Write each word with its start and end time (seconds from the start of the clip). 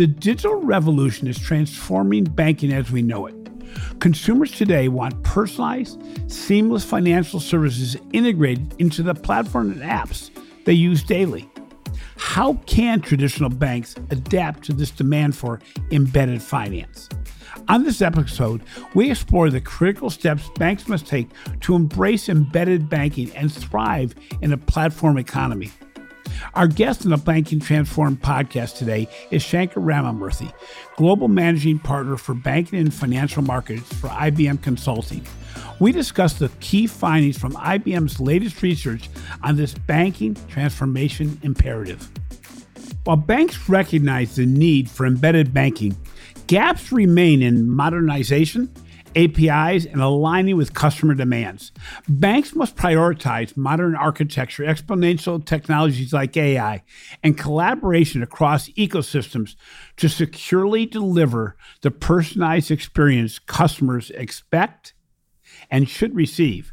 The 0.00 0.06
digital 0.06 0.54
revolution 0.62 1.26
is 1.26 1.38
transforming 1.38 2.24
banking 2.24 2.72
as 2.72 2.90
we 2.90 3.02
know 3.02 3.26
it. 3.26 3.34
Consumers 4.00 4.50
today 4.50 4.88
want 4.88 5.22
personalized, 5.24 6.02
seamless 6.26 6.86
financial 6.86 7.38
services 7.38 7.98
integrated 8.14 8.74
into 8.78 9.02
the 9.02 9.12
platform 9.12 9.72
and 9.72 9.82
apps 9.82 10.30
they 10.64 10.72
use 10.72 11.02
daily. 11.02 11.50
How 12.16 12.54
can 12.64 13.02
traditional 13.02 13.50
banks 13.50 13.94
adapt 14.08 14.64
to 14.64 14.72
this 14.72 14.90
demand 14.90 15.36
for 15.36 15.60
embedded 15.90 16.40
finance? 16.40 17.06
On 17.68 17.84
this 17.84 18.00
episode, 18.00 18.62
we 18.94 19.10
explore 19.10 19.50
the 19.50 19.60
critical 19.60 20.08
steps 20.08 20.48
banks 20.56 20.88
must 20.88 21.06
take 21.06 21.28
to 21.60 21.74
embrace 21.74 22.30
embedded 22.30 22.88
banking 22.88 23.30
and 23.36 23.52
thrive 23.52 24.14
in 24.40 24.54
a 24.54 24.56
platform 24.56 25.18
economy. 25.18 25.70
Our 26.54 26.66
guest 26.66 27.04
in 27.04 27.10
the 27.10 27.16
Banking 27.16 27.60
Transform 27.60 28.16
podcast 28.16 28.76
today 28.76 29.08
is 29.30 29.42
Shanker 29.44 29.74
Ramamurthy, 29.74 30.52
Global 30.96 31.28
Managing 31.28 31.78
Partner 31.78 32.16
for 32.16 32.34
Banking 32.34 32.80
and 32.80 32.92
Financial 32.92 33.40
Markets 33.40 33.92
for 33.94 34.08
IBM 34.08 34.60
Consulting. 34.60 35.24
We 35.78 35.92
discuss 35.92 36.34
the 36.34 36.50
key 36.58 36.88
findings 36.88 37.38
from 37.38 37.52
IBM's 37.52 38.18
latest 38.18 38.62
research 38.62 39.08
on 39.44 39.56
this 39.56 39.74
banking 39.74 40.36
transformation 40.48 41.38
imperative. 41.44 42.10
While 43.04 43.16
banks 43.16 43.68
recognize 43.68 44.34
the 44.34 44.44
need 44.44 44.90
for 44.90 45.06
embedded 45.06 45.54
banking, 45.54 45.96
gaps 46.48 46.90
remain 46.90 47.42
in 47.42 47.70
modernization 47.70 48.74
APIs, 49.16 49.84
and 49.84 50.00
aligning 50.00 50.56
with 50.56 50.74
customer 50.74 51.14
demands. 51.14 51.72
Banks 52.08 52.54
must 52.54 52.76
prioritize 52.76 53.56
modern 53.56 53.94
architecture, 53.94 54.64
exponential 54.64 55.44
technologies 55.44 56.12
like 56.12 56.36
AI, 56.36 56.82
and 57.22 57.38
collaboration 57.38 58.22
across 58.22 58.68
ecosystems 58.70 59.56
to 59.96 60.08
securely 60.08 60.86
deliver 60.86 61.56
the 61.82 61.90
personalized 61.90 62.70
experience 62.70 63.38
customers 63.38 64.10
expect 64.10 64.94
and 65.70 65.88
should 65.88 66.14
receive. 66.14 66.72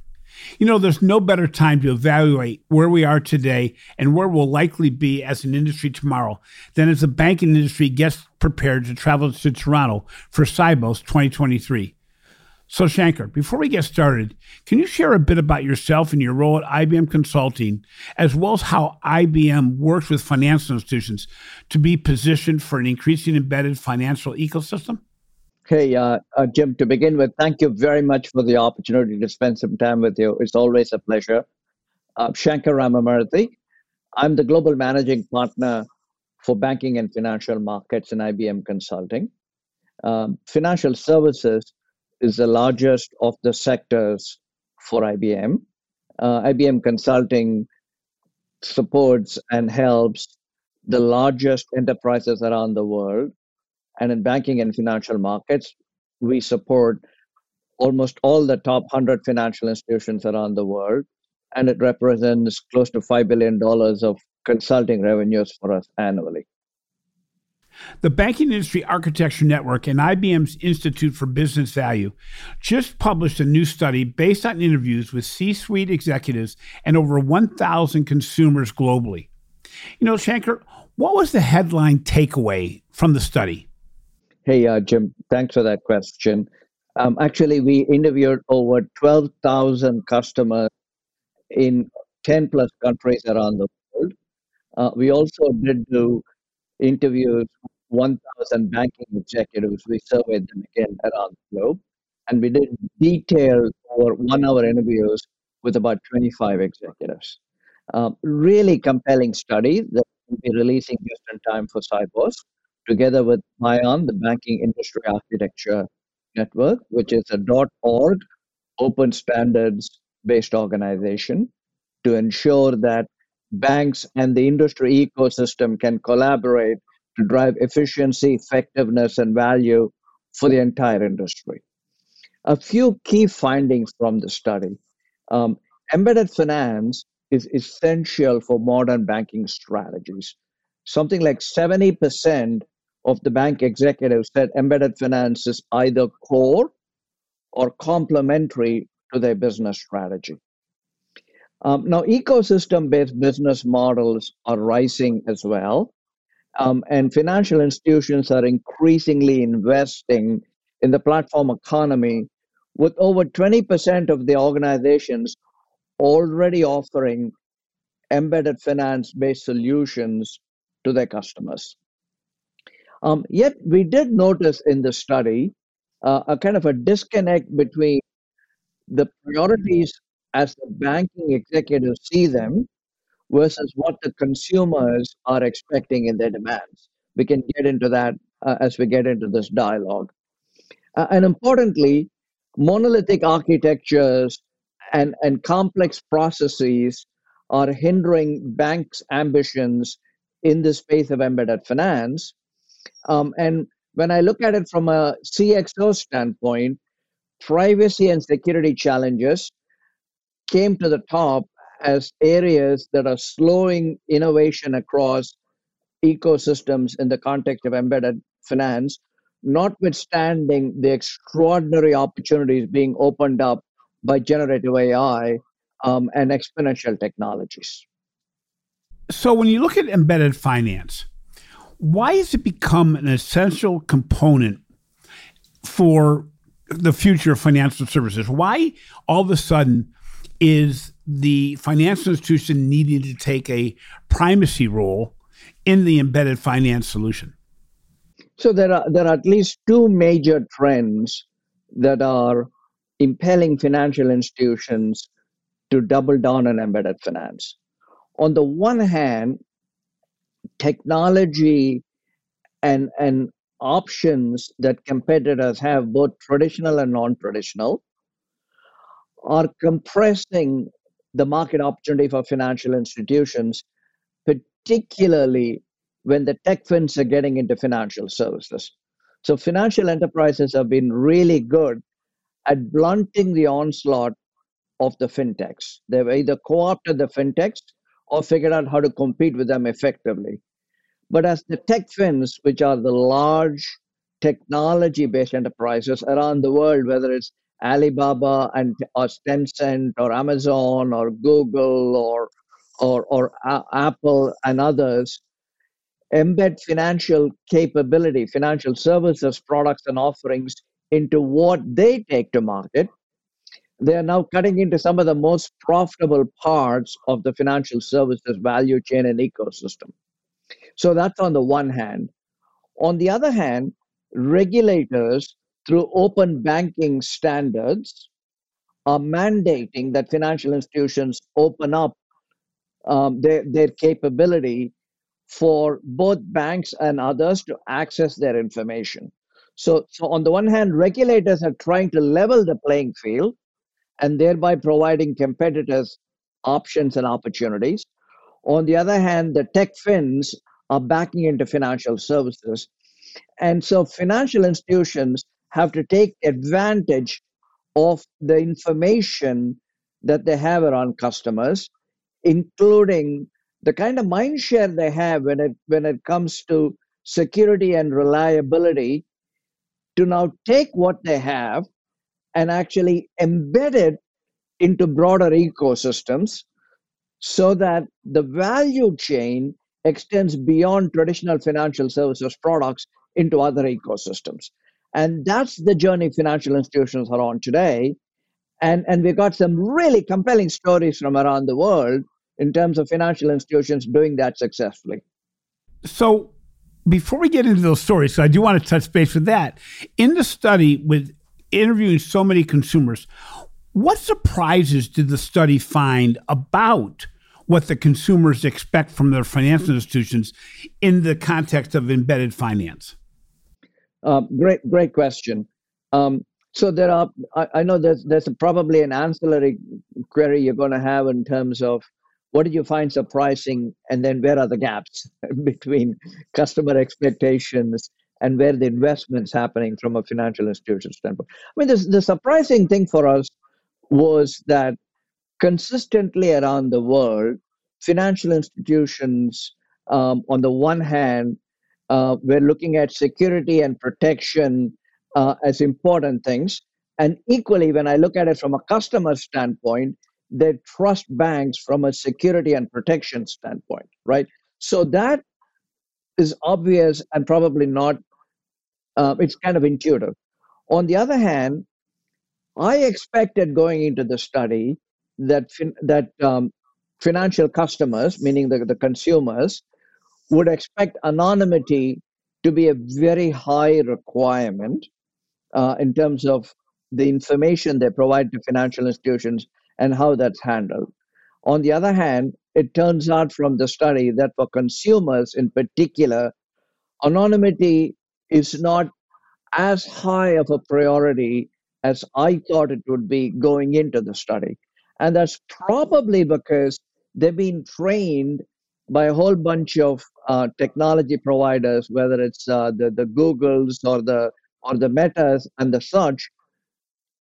You 0.59 0.65
know, 0.67 0.77
there's 0.77 1.01
no 1.01 1.19
better 1.19 1.47
time 1.47 1.81
to 1.81 1.91
evaluate 1.91 2.63
where 2.67 2.89
we 2.89 3.03
are 3.03 3.19
today 3.19 3.75
and 3.97 4.15
where 4.15 4.27
we'll 4.27 4.49
likely 4.49 4.89
be 4.89 5.23
as 5.23 5.43
an 5.43 5.55
industry 5.55 5.89
tomorrow 5.89 6.39
than 6.75 6.89
as 6.89 7.01
the 7.01 7.07
banking 7.07 7.55
industry 7.55 7.89
gets 7.89 8.27
prepared 8.39 8.85
to 8.85 8.95
travel 8.95 9.31
to 9.31 9.51
Toronto 9.51 10.05
for 10.29 10.45
Sibos 10.45 11.01
2023. 11.01 11.96
So, 12.69 12.83
Shanker, 12.83 13.31
before 13.31 13.59
we 13.59 13.69
get 13.69 13.85
started, 13.85 14.35
can 14.65 14.77
you 14.77 14.85
share 14.85 15.13
a 15.13 15.19
bit 15.19 15.37
about 15.37 15.63
yourself 15.63 16.11
and 16.11 16.21
your 16.21 16.33
role 16.33 16.63
at 16.63 16.87
IBM 16.87 17.09
Consulting, 17.09 17.85
as 18.17 18.35
well 18.35 18.53
as 18.53 18.61
how 18.63 18.97
IBM 19.05 19.77
works 19.77 20.09
with 20.09 20.21
financial 20.21 20.75
institutions 20.75 21.29
to 21.69 21.79
be 21.79 21.95
positioned 21.95 22.61
for 22.61 22.77
an 22.77 22.85
increasing 22.85 23.37
embedded 23.37 23.79
financial 23.79 24.33
ecosystem? 24.33 24.99
Hey, 25.65 25.95
uh, 25.95 26.19
uh, 26.35 26.45
Jim, 26.47 26.75
to 26.75 26.85
begin 26.85 27.15
with, 27.15 27.31
thank 27.39 27.61
you 27.61 27.69
very 27.69 28.01
much 28.01 28.29
for 28.29 28.43
the 28.43 28.57
opportunity 28.57 29.17
to 29.17 29.29
spend 29.29 29.57
some 29.57 29.77
time 29.77 30.01
with 30.01 30.19
you. 30.19 30.37
It's 30.41 30.55
always 30.55 30.91
a 30.91 30.99
pleasure. 30.99 31.45
Uh, 32.17 32.31
Shanker 32.31 32.73
Ramamurthy. 32.73 33.49
I'm 34.17 34.35
the 34.35 34.43
global 34.43 34.75
managing 34.75 35.25
partner 35.25 35.85
for 36.43 36.55
banking 36.55 36.97
and 36.97 37.13
financial 37.13 37.59
markets 37.59 38.11
in 38.11 38.17
IBM 38.19 38.65
Consulting. 38.65 39.29
Um, 40.03 40.37
financial 40.47 40.95
services 40.95 41.73
is 42.21 42.37
the 42.37 42.47
largest 42.47 43.13
of 43.21 43.35
the 43.43 43.53
sectors 43.53 44.39
for 44.81 45.01
IBM. 45.01 45.57
Uh, 46.19 46.41
IBM 46.41 46.81
Consulting 46.83 47.67
supports 48.63 49.37
and 49.51 49.69
helps 49.69 50.37
the 50.87 50.99
largest 50.99 51.67
enterprises 51.77 52.41
around 52.41 52.73
the 52.73 52.85
world. 52.85 53.31
And 53.99 54.11
in 54.11 54.23
banking 54.23 54.61
and 54.61 54.75
financial 54.75 55.17
markets, 55.17 55.75
we 56.19 56.39
support 56.39 57.01
almost 57.77 58.19
all 58.23 58.45
the 58.45 58.57
top 58.57 58.83
100 58.91 59.21
financial 59.25 59.69
institutions 59.69 60.25
around 60.25 60.55
the 60.55 60.65
world. 60.65 61.05
And 61.55 61.69
it 61.69 61.77
represents 61.79 62.59
close 62.73 62.89
to 62.91 62.99
$5 62.99 63.27
billion 63.27 63.59
of 63.61 64.19
consulting 64.45 65.01
revenues 65.01 65.55
for 65.59 65.71
us 65.71 65.87
annually. 65.97 66.47
The 68.01 68.09
Banking 68.09 68.51
Industry 68.51 68.83
Architecture 68.83 69.45
Network 69.45 69.87
and 69.87 69.99
IBM's 69.99 70.57
Institute 70.61 71.13
for 71.13 71.25
Business 71.25 71.71
Value 71.71 72.11
just 72.59 72.99
published 72.99 73.39
a 73.39 73.45
new 73.45 73.65
study 73.65 74.03
based 74.03 74.45
on 74.45 74.61
interviews 74.61 75.13
with 75.13 75.25
C 75.25 75.53
suite 75.53 75.89
executives 75.89 76.57
and 76.85 76.97
over 76.97 77.19
1,000 77.19 78.05
consumers 78.05 78.71
globally. 78.71 79.29
You 79.99 80.05
know, 80.05 80.15
Shanker, 80.15 80.61
what 80.95 81.15
was 81.15 81.31
the 81.31 81.41
headline 81.41 81.99
takeaway 81.99 82.81
from 82.91 83.13
the 83.13 83.19
study? 83.19 83.67
Hey, 84.43 84.65
uh, 84.65 84.79
Jim, 84.79 85.13
thanks 85.29 85.53
for 85.53 85.63
that 85.63 85.83
question. 85.83 86.49
Um, 86.95 87.17
actually, 87.19 87.59
we 87.59 87.81
interviewed 87.81 88.39
over 88.49 88.81
12,000 88.95 90.05
customers 90.07 90.69
in 91.51 91.89
10 92.23 92.49
plus 92.49 92.69
countries 92.83 93.21
around 93.27 93.57
the 93.57 93.67
world. 93.93 94.13
Uh, 94.75 94.91
we 94.95 95.11
also 95.11 95.51
did 95.63 95.85
do 95.91 96.21
interviewed 96.79 97.47
1,000 97.89 98.71
banking 98.71 99.05
executives. 99.15 99.83
We 99.87 99.99
surveyed 100.05 100.47
them 100.49 100.63
again 100.75 100.97
around 101.03 101.35
the 101.51 101.59
globe. 101.59 101.79
And 102.29 102.41
we 102.41 102.49
did 102.49 102.75
detailed 102.99 103.71
over 103.91 104.13
one 104.15 104.43
hour 104.43 104.65
interviews 104.65 105.21
with 105.63 105.75
about 105.75 105.99
25 106.09 106.59
executives. 106.61 107.39
Um, 107.93 108.17
really 108.21 108.79
compelling 108.79 109.33
study 109.33 109.81
that 109.81 110.03
we'll 110.27 110.39
be 110.41 110.51
releasing 110.53 110.97
just 111.07 111.21
in 111.31 111.39
time 111.49 111.67
for 111.67 111.81
Sibos, 111.81 112.35
together 112.87 113.23
with 113.23 113.39
BIAN, 113.59 114.05
the 114.05 114.13
Banking 114.13 114.61
Industry 114.61 115.01
Architecture 115.07 115.87
Network, 116.35 116.79
which 116.89 117.13
is 117.13 117.23
a 117.31 117.39
.org 117.81 118.19
open 118.79 119.11
standards 119.11 120.01
based 120.25 120.53
organization 120.53 121.49
to 122.03 122.15
ensure 122.15 122.75
that 122.75 123.07
banks 123.51 124.05
and 124.15 124.35
the 124.35 124.47
industry 124.47 125.07
ecosystem 125.07 125.79
can 125.79 125.99
collaborate 125.99 126.77
to 127.17 127.25
drive 127.25 127.55
efficiency, 127.57 128.35
effectiveness, 128.35 129.17
and 129.17 129.33
value 129.33 129.89
for 130.33 130.49
the 130.49 130.59
entire 130.59 131.03
industry. 131.03 131.61
A 132.45 132.55
few 132.55 132.99
key 133.03 133.27
findings 133.27 133.91
from 133.97 134.19
the 134.19 134.29
study 134.29 134.77
um, 135.31 135.57
embedded 135.93 136.29
finance 136.29 137.05
is 137.31 137.47
essential 137.53 138.39
for 138.39 138.59
modern 138.59 139.05
banking 139.05 139.47
strategies. 139.47 140.35
Something 140.85 141.21
like 141.21 141.39
70% 141.39 142.61
of 143.05 143.19
the 143.21 143.31
bank 143.31 143.61
executives 143.61 144.29
said 144.35 144.49
embedded 144.57 144.97
finance 144.97 145.47
is 145.47 145.61
either 145.71 146.07
core 146.07 146.71
or 147.51 147.71
complementary 147.71 148.87
to 149.13 149.19
their 149.19 149.35
business 149.35 149.81
strategy. 149.81 150.35
Um, 151.63 151.89
now, 151.89 152.01
ecosystem 152.03 152.89
based 152.89 153.19
business 153.19 153.65
models 153.65 154.33
are 154.45 154.59
rising 154.59 155.23
as 155.27 155.43
well. 155.43 155.91
Um, 156.59 156.83
and 156.89 157.13
financial 157.13 157.61
institutions 157.61 158.31
are 158.31 158.45
increasingly 158.45 159.43
investing 159.43 160.41
in 160.81 160.91
the 160.91 160.99
platform 160.99 161.49
economy, 161.49 162.27
with 162.75 162.93
over 162.97 163.25
20% 163.25 164.09
of 164.09 164.25
the 164.27 164.35
organizations 164.35 165.35
already 165.99 166.63
offering 166.63 167.31
embedded 168.11 168.59
finance 168.61 169.13
based 169.13 169.45
solutions 169.45 170.39
to 170.83 170.93
their 170.93 171.07
customers. 171.07 171.75
Um, 173.03 173.25
yet, 173.29 173.53
we 173.65 173.83
did 173.83 174.11
notice 174.11 174.61
in 174.65 174.81
the 174.81 174.93
study 174.93 175.53
uh, 176.03 176.23
a 176.27 176.37
kind 176.37 176.57
of 176.57 176.65
a 176.65 176.73
disconnect 176.73 177.55
between 177.55 177.99
the 178.87 179.07
priorities 179.23 179.91
as 180.37 180.55
the 180.55 180.67
banking 180.69 181.31
executives 181.31 181.99
see 182.03 182.27
them 182.27 182.67
versus 183.31 183.73
what 183.75 183.95
the 184.03 184.13
consumers 184.13 185.15
are 185.25 185.43
expecting 185.43 186.05
in 186.05 186.17
their 186.17 186.29
demands. 186.29 186.89
We 187.15 187.25
can 187.25 187.41
get 187.55 187.65
into 187.65 187.89
that 187.89 188.13
uh, 188.45 188.55
as 188.61 188.77
we 188.77 188.85
get 188.85 189.07
into 189.07 189.27
this 189.27 189.49
dialogue. 189.49 190.11
Uh, 190.95 191.07
and 191.09 191.25
importantly, 191.25 192.09
monolithic 192.55 193.23
architectures 193.23 194.39
and, 194.93 195.15
and 195.23 195.41
complex 195.41 196.01
processes 196.01 197.07
are 197.49 197.73
hindering 197.73 198.53
banks' 198.55 199.01
ambitions 199.11 199.97
in 200.43 200.61
the 200.61 200.73
space 200.73 201.09
of 201.09 201.19
embedded 201.19 201.65
finance. 201.65 202.35
Um, 203.09 203.33
and 203.39 203.65
when 203.95 204.11
I 204.11 204.21
look 204.21 204.43
at 204.43 204.53
it 204.53 204.67
from 204.69 204.87
a 204.87 205.15
CXO 205.25 205.95
standpoint, 205.95 206.77
privacy 207.41 208.09
and 208.11 208.23
security 208.23 208.75
challenges 208.75 209.51
came 210.49 210.77
to 210.77 210.89
the 210.89 211.01
top 211.09 211.45
as 211.81 212.11
areas 212.21 212.89
that 212.93 213.05
are 213.05 213.17
slowing 213.17 213.97
innovation 214.09 214.73
across 214.73 215.35
ecosystems 216.03 216.93
in 216.99 217.09
the 217.09 217.17
context 217.17 217.65
of 217.65 217.73
embedded 217.73 218.21
finance, 218.43 218.99
notwithstanding 219.43 220.73
the 220.79 220.91
extraordinary 220.91 221.93
opportunities 221.93 222.67
being 222.67 222.95
opened 222.99 223.41
up 223.41 223.63
by 224.03 224.19
generative 224.19 224.75
AI 224.75 225.37
um, 225.83 226.09
and 226.13 226.31
exponential 226.31 226.99
technologies. 226.99 227.85
So, 229.09 229.33
when 229.33 229.47
you 229.47 229.61
look 229.61 229.77
at 229.77 229.87
embedded 229.87 230.35
finance, 230.35 231.05
Why 231.79 232.13
has 232.13 232.33
it 232.33 232.43
become 232.43 232.95
an 232.95 233.07
essential 233.07 233.79
component 233.81 234.61
for 235.63 236.27
the 236.69 236.91
future 236.91 237.33
of 237.33 237.39
financial 237.39 237.85
services? 237.85 238.27
Why 238.27 238.73
all 239.07 239.21
of 239.21 239.29
a 239.29 239.37
sudden 239.37 239.93
is 240.39 240.93
the 241.05 241.55
financial 241.55 242.11
institution 242.11 242.69
needing 242.69 243.01
to 243.01 243.13
take 243.13 243.49
a 243.49 243.75
primacy 244.09 244.67
role 244.67 245.15
in 245.65 245.85
the 245.85 245.99
embedded 245.99 246.39
finance 246.39 246.87
solution? 246.87 247.33
So 248.37 248.53
there 248.53 248.71
are 248.71 248.85
there 248.89 249.07
are 249.07 249.13
at 249.13 249.25
least 249.25 249.59
two 249.67 249.89
major 249.89 250.45
trends 250.51 251.25
that 251.77 252.01
are 252.01 252.47
impelling 252.99 253.57
financial 253.57 254.11
institutions 254.11 255.09
to 255.71 255.81
double 255.81 256.17
down 256.17 256.47
on 256.47 256.59
embedded 256.59 256.97
finance. 257.03 257.57
On 258.19 258.33
the 258.33 258.43
one 258.43 258.79
hand, 258.79 259.39
technology 260.59 261.83
and 262.61 262.89
and 262.99 263.29
options 263.59 264.51
that 264.59 264.85
competitors 264.85 265.59
have, 265.59 265.91
both 265.91 266.11
traditional 266.19 266.79
and 266.79 266.91
non-traditional, 266.91 267.81
are 269.27 269.47
compressing 269.61 270.69
the 271.13 271.25
market 271.25 271.61
opportunity 271.61 272.07
for 272.07 272.23
financial 272.23 272.73
institutions, 272.73 273.63
particularly 274.25 275.63
when 276.03 276.25
the 276.25 276.37
tech 276.45 276.65
fins 276.65 276.97
are 276.97 277.03
getting 277.03 277.37
into 277.37 277.55
financial 277.55 278.07
services. 278.09 278.71
So 279.23 279.35
financial 279.35 279.89
enterprises 279.89 280.53
have 280.53 280.69
been 280.69 280.91
really 280.91 281.39
good 281.39 281.81
at 282.45 282.71
blunting 282.71 283.33
the 283.33 283.47
onslaught 283.47 284.13
of 284.79 284.97
the 284.99 285.07
fintechs. 285.07 285.79
They've 285.89 286.07
either 286.07 286.37
co-opted 286.47 286.97
the 286.97 287.07
fintechs 287.07 287.61
or 288.07 288.23
figured 288.23 288.53
out 288.53 288.69
how 288.69 288.79
to 288.79 288.91
compete 288.91 289.35
with 289.35 289.47
them 289.47 289.65
effectively. 289.65 290.39
But 291.09 291.25
as 291.25 291.43
the 291.47 291.57
tech 291.57 291.89
fins, 291.89 292.37
which 292.43 292.61
are 292.61 292.77
the 292.77 292.91
large 292.91 293.67
technology-based 294.21 295.33
enterprises 295.33 296.03
around 296.03 296.41
the 296.41 296.51
world, 296.51 296.85
whether 296.85 297.11
it's 297.11 297.31
Alibaba 297.63 298.51
and 298.53 298.75
or 298.95 299.07
Tencent 299.27 299.93
or 299.97 300.11
Amazon 300.11 300.93
or 300.93 301.11
Google 301.11 301.95
or 301.95 302.29
or, 302.79 303.05
or 303.05 303.31
Apple 303.73 304.33
and 304.45 304.61
others, 304.61 305.21
embed 306.13 306.57
financial 306.65 307.29
capability, 307.49 308.25
financial 308.25 308.75
services, 308.75 309.39
products, 309.39 309.83
and 309.87 309.97
offerings 309.97 310.55
into 310.91 311.19
what 311.19 311.59
they 311.75 312.03
take 312.03 312.31
to 312.31 312.41
market. 312.41 312.87
They 313.79 313.95
are 313.95 314.03
now 314.03 314.23
cutting 314.23 314.59
into 314.59 314.79
some 314.79 314.99
of 314.99 315.05
the 315.05 315.15
most 315.15 315.51
profitable 315.59 316.25
parts 316.41 316.95
of 317.07 317.23
the 317.23 317.33
financial 317.33 317.81
services 317.81 318.37
value 318.41 318.81
chain 318.81 319.05
and 319.05 319.19
ecosystem. 319.19 319.91
So 320.75 320.93
that's 320.93 321.19
on 321.19 321.33
the 321.33 321.41
one 321.41 321.69
hand. 321.69 322.09
On 322.79 322.97
the 322.97 323.09
other 323.09 323.31
hand, 323.31 323.73
regulators, 324.13 325.35
through 325.67 325.91
open 325.93 326.41
banking 326.41 327.01
standards, 327.01 328.09
are 328.85 328.99
mandating 328.99 329.93
that 329.93 330.09
financial 330.09 330.53
institutions 330.53 331.19
open 331.35 331.73
up 331.73 331.93
um, 332.87 333.19
their, 333.19 333.43
their 333.45 333.67
capability 333.67 334.71
for 335.27 335.81
both 335.83 336.19
banks 336.21 336.73
and 336.79 337.01
others 337.01 337.43
to 337.43 337.57
access 337.67 338.15
their 338.15 338.39
information. 338.39 339.11
So, 339.55 339.85
so 339.89 340.07
on 340.07 340.23
the 340.23 340.31
one 340.31 340.47
hand, 340.47 340.77
regulators 340.77 341.43
are 341.43 341.55
trying 341.59 341.89
to 341.91 341.99
level 341.99 342.45
the 342.45 342.55
playing 342.65 342.93
field 342.93 343.35
and 343.99 344.17
thereby 344.17 344.55
providing 344.55 345.15
competitors 345.15 345.97
options 346.45 346.95
and 346.95 347.05
opportunities. 347.05 347.83
On 348.43 348.65
the 348.65 348.77
other 348.77 348.99
hand, 348.99 349.35
the 349.35 349.43
tech 349.53 349.75
fins 349.75 350.33
are 350.69 350.79
backing 350.79 351.25
into 351.25 351.45
financial 351.45 351.97
services. 351.97 352.69
And 353.41 353.61
so 353.61 353.83
financial 353.83 354.45
institutions 354.45 355.25
have 355.51 355.71
to 355.73 355.83
take 355.83 356.15
advantage 356.23 357.21
of 357.75 358.03
the 358.21 358.37
information 358.37 359.59
that 360.03 360.25
they 360.25 360.37
have 360.37 360.63
around 360.63 360.97
customers, 360.97 361.69
including 362.23 363.27
the 363.63 363.73
kind 363.73 363.99
of 363.99 364.07
mind 364.07 364.39
share 364.39 364.67
they 364.67 364.91
have 364.91 365.23
when 365.23 365.39
it 365.39 365.51
when 365.67 365.85
it 365.85 366.03
comes 366.03 366.43
to 366.45 366.75
security 367.03 367.73
and 367.73 367.95
reliability, 367.95 369.05
to 369.95 370.05
now 370.05 370.31
take 370.45 370.69
what 370.73 370.97
they 371.03 371.17
have 371.19 371.65
and 372.35 372.51
actually 372.51 373.09
embed 373.21 373.75
it 373.75 373.95
into 374.59 374.87
broader 374.87 375.29
ecosystems 375.31 376.43
so 377.19 377.53
that 377.55 377.83
the 378.05 378.21
value 378.21 378.95
chain 378.97 379.55
extends 379.85 380.35
beyond 380.35 380.93
traditional 380.93 381.39
financial 381.39 381.89
services 381.89 382.37
products 382.41 382.85
into 383.15 383.41
other 383.41 383.63
ecosystems. 383.63 384.51
And 384.93 385.25
that's 385.25 385.57
the 385.57 385.75
journey 385.75 386.09
financial 386.09 386.55
institutions 386.55 387.09
are 387.11 387.21
on 387.21 387.39
today. 387.39 387.95
And, 388.61 388.85
and 388.87 389.03
we 389.03 389.13
got 389.13 389.35
some 389.35 389.55
really 389.55 390.03
compelling 390.03 390.49
stories 390.49 390.97
from 390.97 391.15
around 391.15 391.45
the 391.45 391.55
world 391.55 392.03
in 392.37 392.53
terms 392.53 392.77
of 392.77 392.89
financial 392.89 393.29
institutions 393.29 393.85
doing 393.85 394.15
that 394.17 394.37
successfully. 394.37 395.03
So, 395.85 396.31
before 396.87 397.19
we 397.19 397.29
get 397.29 397.45
into 397.45 397.61
those 397.61 397.81
stories, 397.81 398.15
so 398.15 398.23
I 398.23 398.27
do 398.27 398.41
want 398.41 398.61
to 398.61 398.67
touch 398.67 398.91
base 398.91 399.13
with 399.13 399.25
that. 399.25 399.59
In 399.97 400.13
the 400.13 400.23
study, 400.23 400.77
with 400.77 401.13
interviewing 401.51 401.99
so 401.99 402.23
many 402.23 402.43
consumers, 402.43 403.07
what 403.73 403.97
surprises 403.97 404.87
did 404.87 405.09
the 405.09 405.17
study 405.17 405.59
find 405.59 406.17
about 406.29 407.07
what 407.45 407.67
the 407.67 407.75
consumers 407.75 408.45
expect 408.45 408.91
from 408.91 409.11
their 409.11 409.23
financial 409.23 409.75
institutions 409.75 410.33
in 410.81 411.03
the 411.03 411.15
context 411.15 411.75
of 411.75 411.91
embedded 411.91 412.33
finance? 412.33 412.95
Uh, 414.07 414.21
great, 414.39 414.61
great 414.71 414.93
question. 414.93 415.45
Um, 415.91 416.21
so 416.53 416.71
there 416.71 416.89
are, 416.89 417.09
I, 417.35 417.47
I, 417.55 417.63
know 417.63 417.77
there's 417.77 418.05
there's 418.05 418.29
probably 418.39 418.81
an 418.81 418.93
ancillary 418.93 419.57
query 420.09 420.41
you're 420.41 420.53
going 420.53 420.71
to 420.71 420.79
have 420.79 421.07
in 421.07 421.25
terms 421.25 421.61
of 421.61 421.83
what 422.31 422.43
did 422.43 422.53
you 422.53 422.63
find 422.63 422.91
surprising, 422.91 423.75
and 423.89 424.05
then 424.05 424.21
where 424.21 424.39
are 424.39 424.47
the 424.47 424.57
gaps 424.57 425.09
between 425.43 425.93
customer 426.33 426.77
expectations 426.77 427.89
and 428.21 428.39
where 428.39 428.53
the 428.53 428.65
investments 428.65 429.33
happening 429.33 429.75
from 429.81 429.97
a 429.97 430.03
financial 430.03 430.47
institution 430.47 430.93
standpoint. 430.93 431.27
I 431.33 431.51
mean, 431.57 431.67
this, 431.67 431.85
the 431.85 432.01
surprising 432.01 432.69
thing 432.69 432.87
for 432.87 433.07
us 433.07 433.27
was 433.89 434.41
that 434.47 434.75
consistently 435.41 436.33
around 436.33 436.69
the 436.69 436.81
world, 436.81 437.39
financial 437.81 438.31
institutions, 438.31 439.53
um, 439.91 440.23
on 440.29 440.39
the 440.41 440.51
one 440.51 440.79
hand, 440.79 441.37
uh, 441.89 442.17
we're 442.21 442.41
looking 442.41 442.75
at 442.75 442.91
security 442.91 443.61
and 443.61 443.79
protection 443.79 444.77
uh, 445.15 445.35
as 445.43 445.61
important 445.61 446.23
things. 446.23 446.61
And 446.99 447.17
equally, 447.27 447.71
when 447.71 447.87
I 447.87 447.95
look 447.95 448.15
at 448.15 448.27
it 448.27 448.39
from 448.39 448.53
a 448.53 448.59
customer 448.67 449.15
standpoint, 449.15 449.95
they 450.29 450.53
trust 450.65 451.05
banks 451.09 451.57
from 451.57 451.85
a 451.85 451.93
security 451.93 452.53
and 452.53 452.71
protection 452.71 453.25
standpoint, 453.27 453.87
right? 454.05 454.27
So 454.59 454.83
that 454.85 455.21
is 456.17 456.35
obvious 456.43 457.01
and 457.13 457.25
probably 457.25 457.65
not, 457.65 457.97
uh, 458.97 459.15
it's 459.19 459.35
kind 459.35 459.55
of 459.55 459.63
intuitive. 459.63 460.15
On 460.69 460.85
the 460.87 460.95
other 460.95 461.17
hand, 461.17 461.65
I 462.57 462.77
expected 462.77 463.53
going 463.53 463.83
into 463.83 464.03
the 464.03 464.17
study 464.17 464.77
that 465.19 465.51
fin- 465.51 465.75
that 465.83 466.09
um, 466.21 466.51
financial 466.99 467.47
customers, 467.47 468.21
meaning 468.21 468.49
the, 468.49 468.65
the 468.65 468.75
consumers, 468.75 469.61
would 470.29 470.47
expect 470.47 470.97
anonymity 471.03 472.01
to 472.43 472.51
be 472.51 472.67
a 472.67 472.75
very 472.75 473.29
high 473.29 473.79
requirement 473.79 474.85
uh, 475.53 475.75
in 475.79 475.93
terms 475.93 476.25
of 476.25 476.53
the 476.91 477.09
information 477.09 477.79
they 477.79 477.89
provide 477.89 478.31
to 478.31 478.39
financial 478.45 478.87
institutions 478.87 479.47
and 479.79 479.93
how 479.93 480.15
that's 480.15 480.41
handled. 480.41 480.91
On 481.43 481.61
the 481.61 481.71
other 481.71 481.93
hand, 481.93 482.33
it 482.55 482.73
turns 482.73 483.09
out 483.09 483.31
from 483.31 483.57
the 483.57 483.67
study 483.67 484.11
that 484.11 484.31
for 484.35 484.47
consumers 484.47 485.33
in 485.35 485.51
particular, 485.51 486.31
anonymity 487.03 487.95
is 488.29 488.61
not 488.61 488.89
as 489.53 489.85
high 489.85 490.31
of 490.37 490.49
a 490.49 490.59
priority 490.59 491.49
as 491.83 492.03
I 492.15 492.41
thought 492.49 492.71
it 492.71 492.83
would 492.87 493.07
be 493.07 493.29
going 493.29 493.75
into 493.75 494.01
the 494.01 494.15
study. 494.15 494.57
And 494.99 495.15
that's 495.15 495.39
probably 495.47 496.23
because 496.23 496.79
they've 497.15 497.35
been 497.35 497.63
trained 497.63 498.41
by 498.89 499.05
a 499.05 499.13
whole 499.13 499.35
bunch 499.35 499.77
of 499.77 500.01
uh, 500.27 500.47
technology 500.57 501.17
providers, 501.17 501.87
whether 501.89 502.21
it's 502.21 502.47
uh, 502.47 502.71
the, 502.75 502.89
the 502.91 503.05
Googles 503.05 503.77
or 503.85 504.01
the 504.01 504.31
or 504.63 504.77
the 504.77 504.89
Metas 504.89 505.47
and 505.59 505.73
the 505.73 505.79
such, 505.79 506.29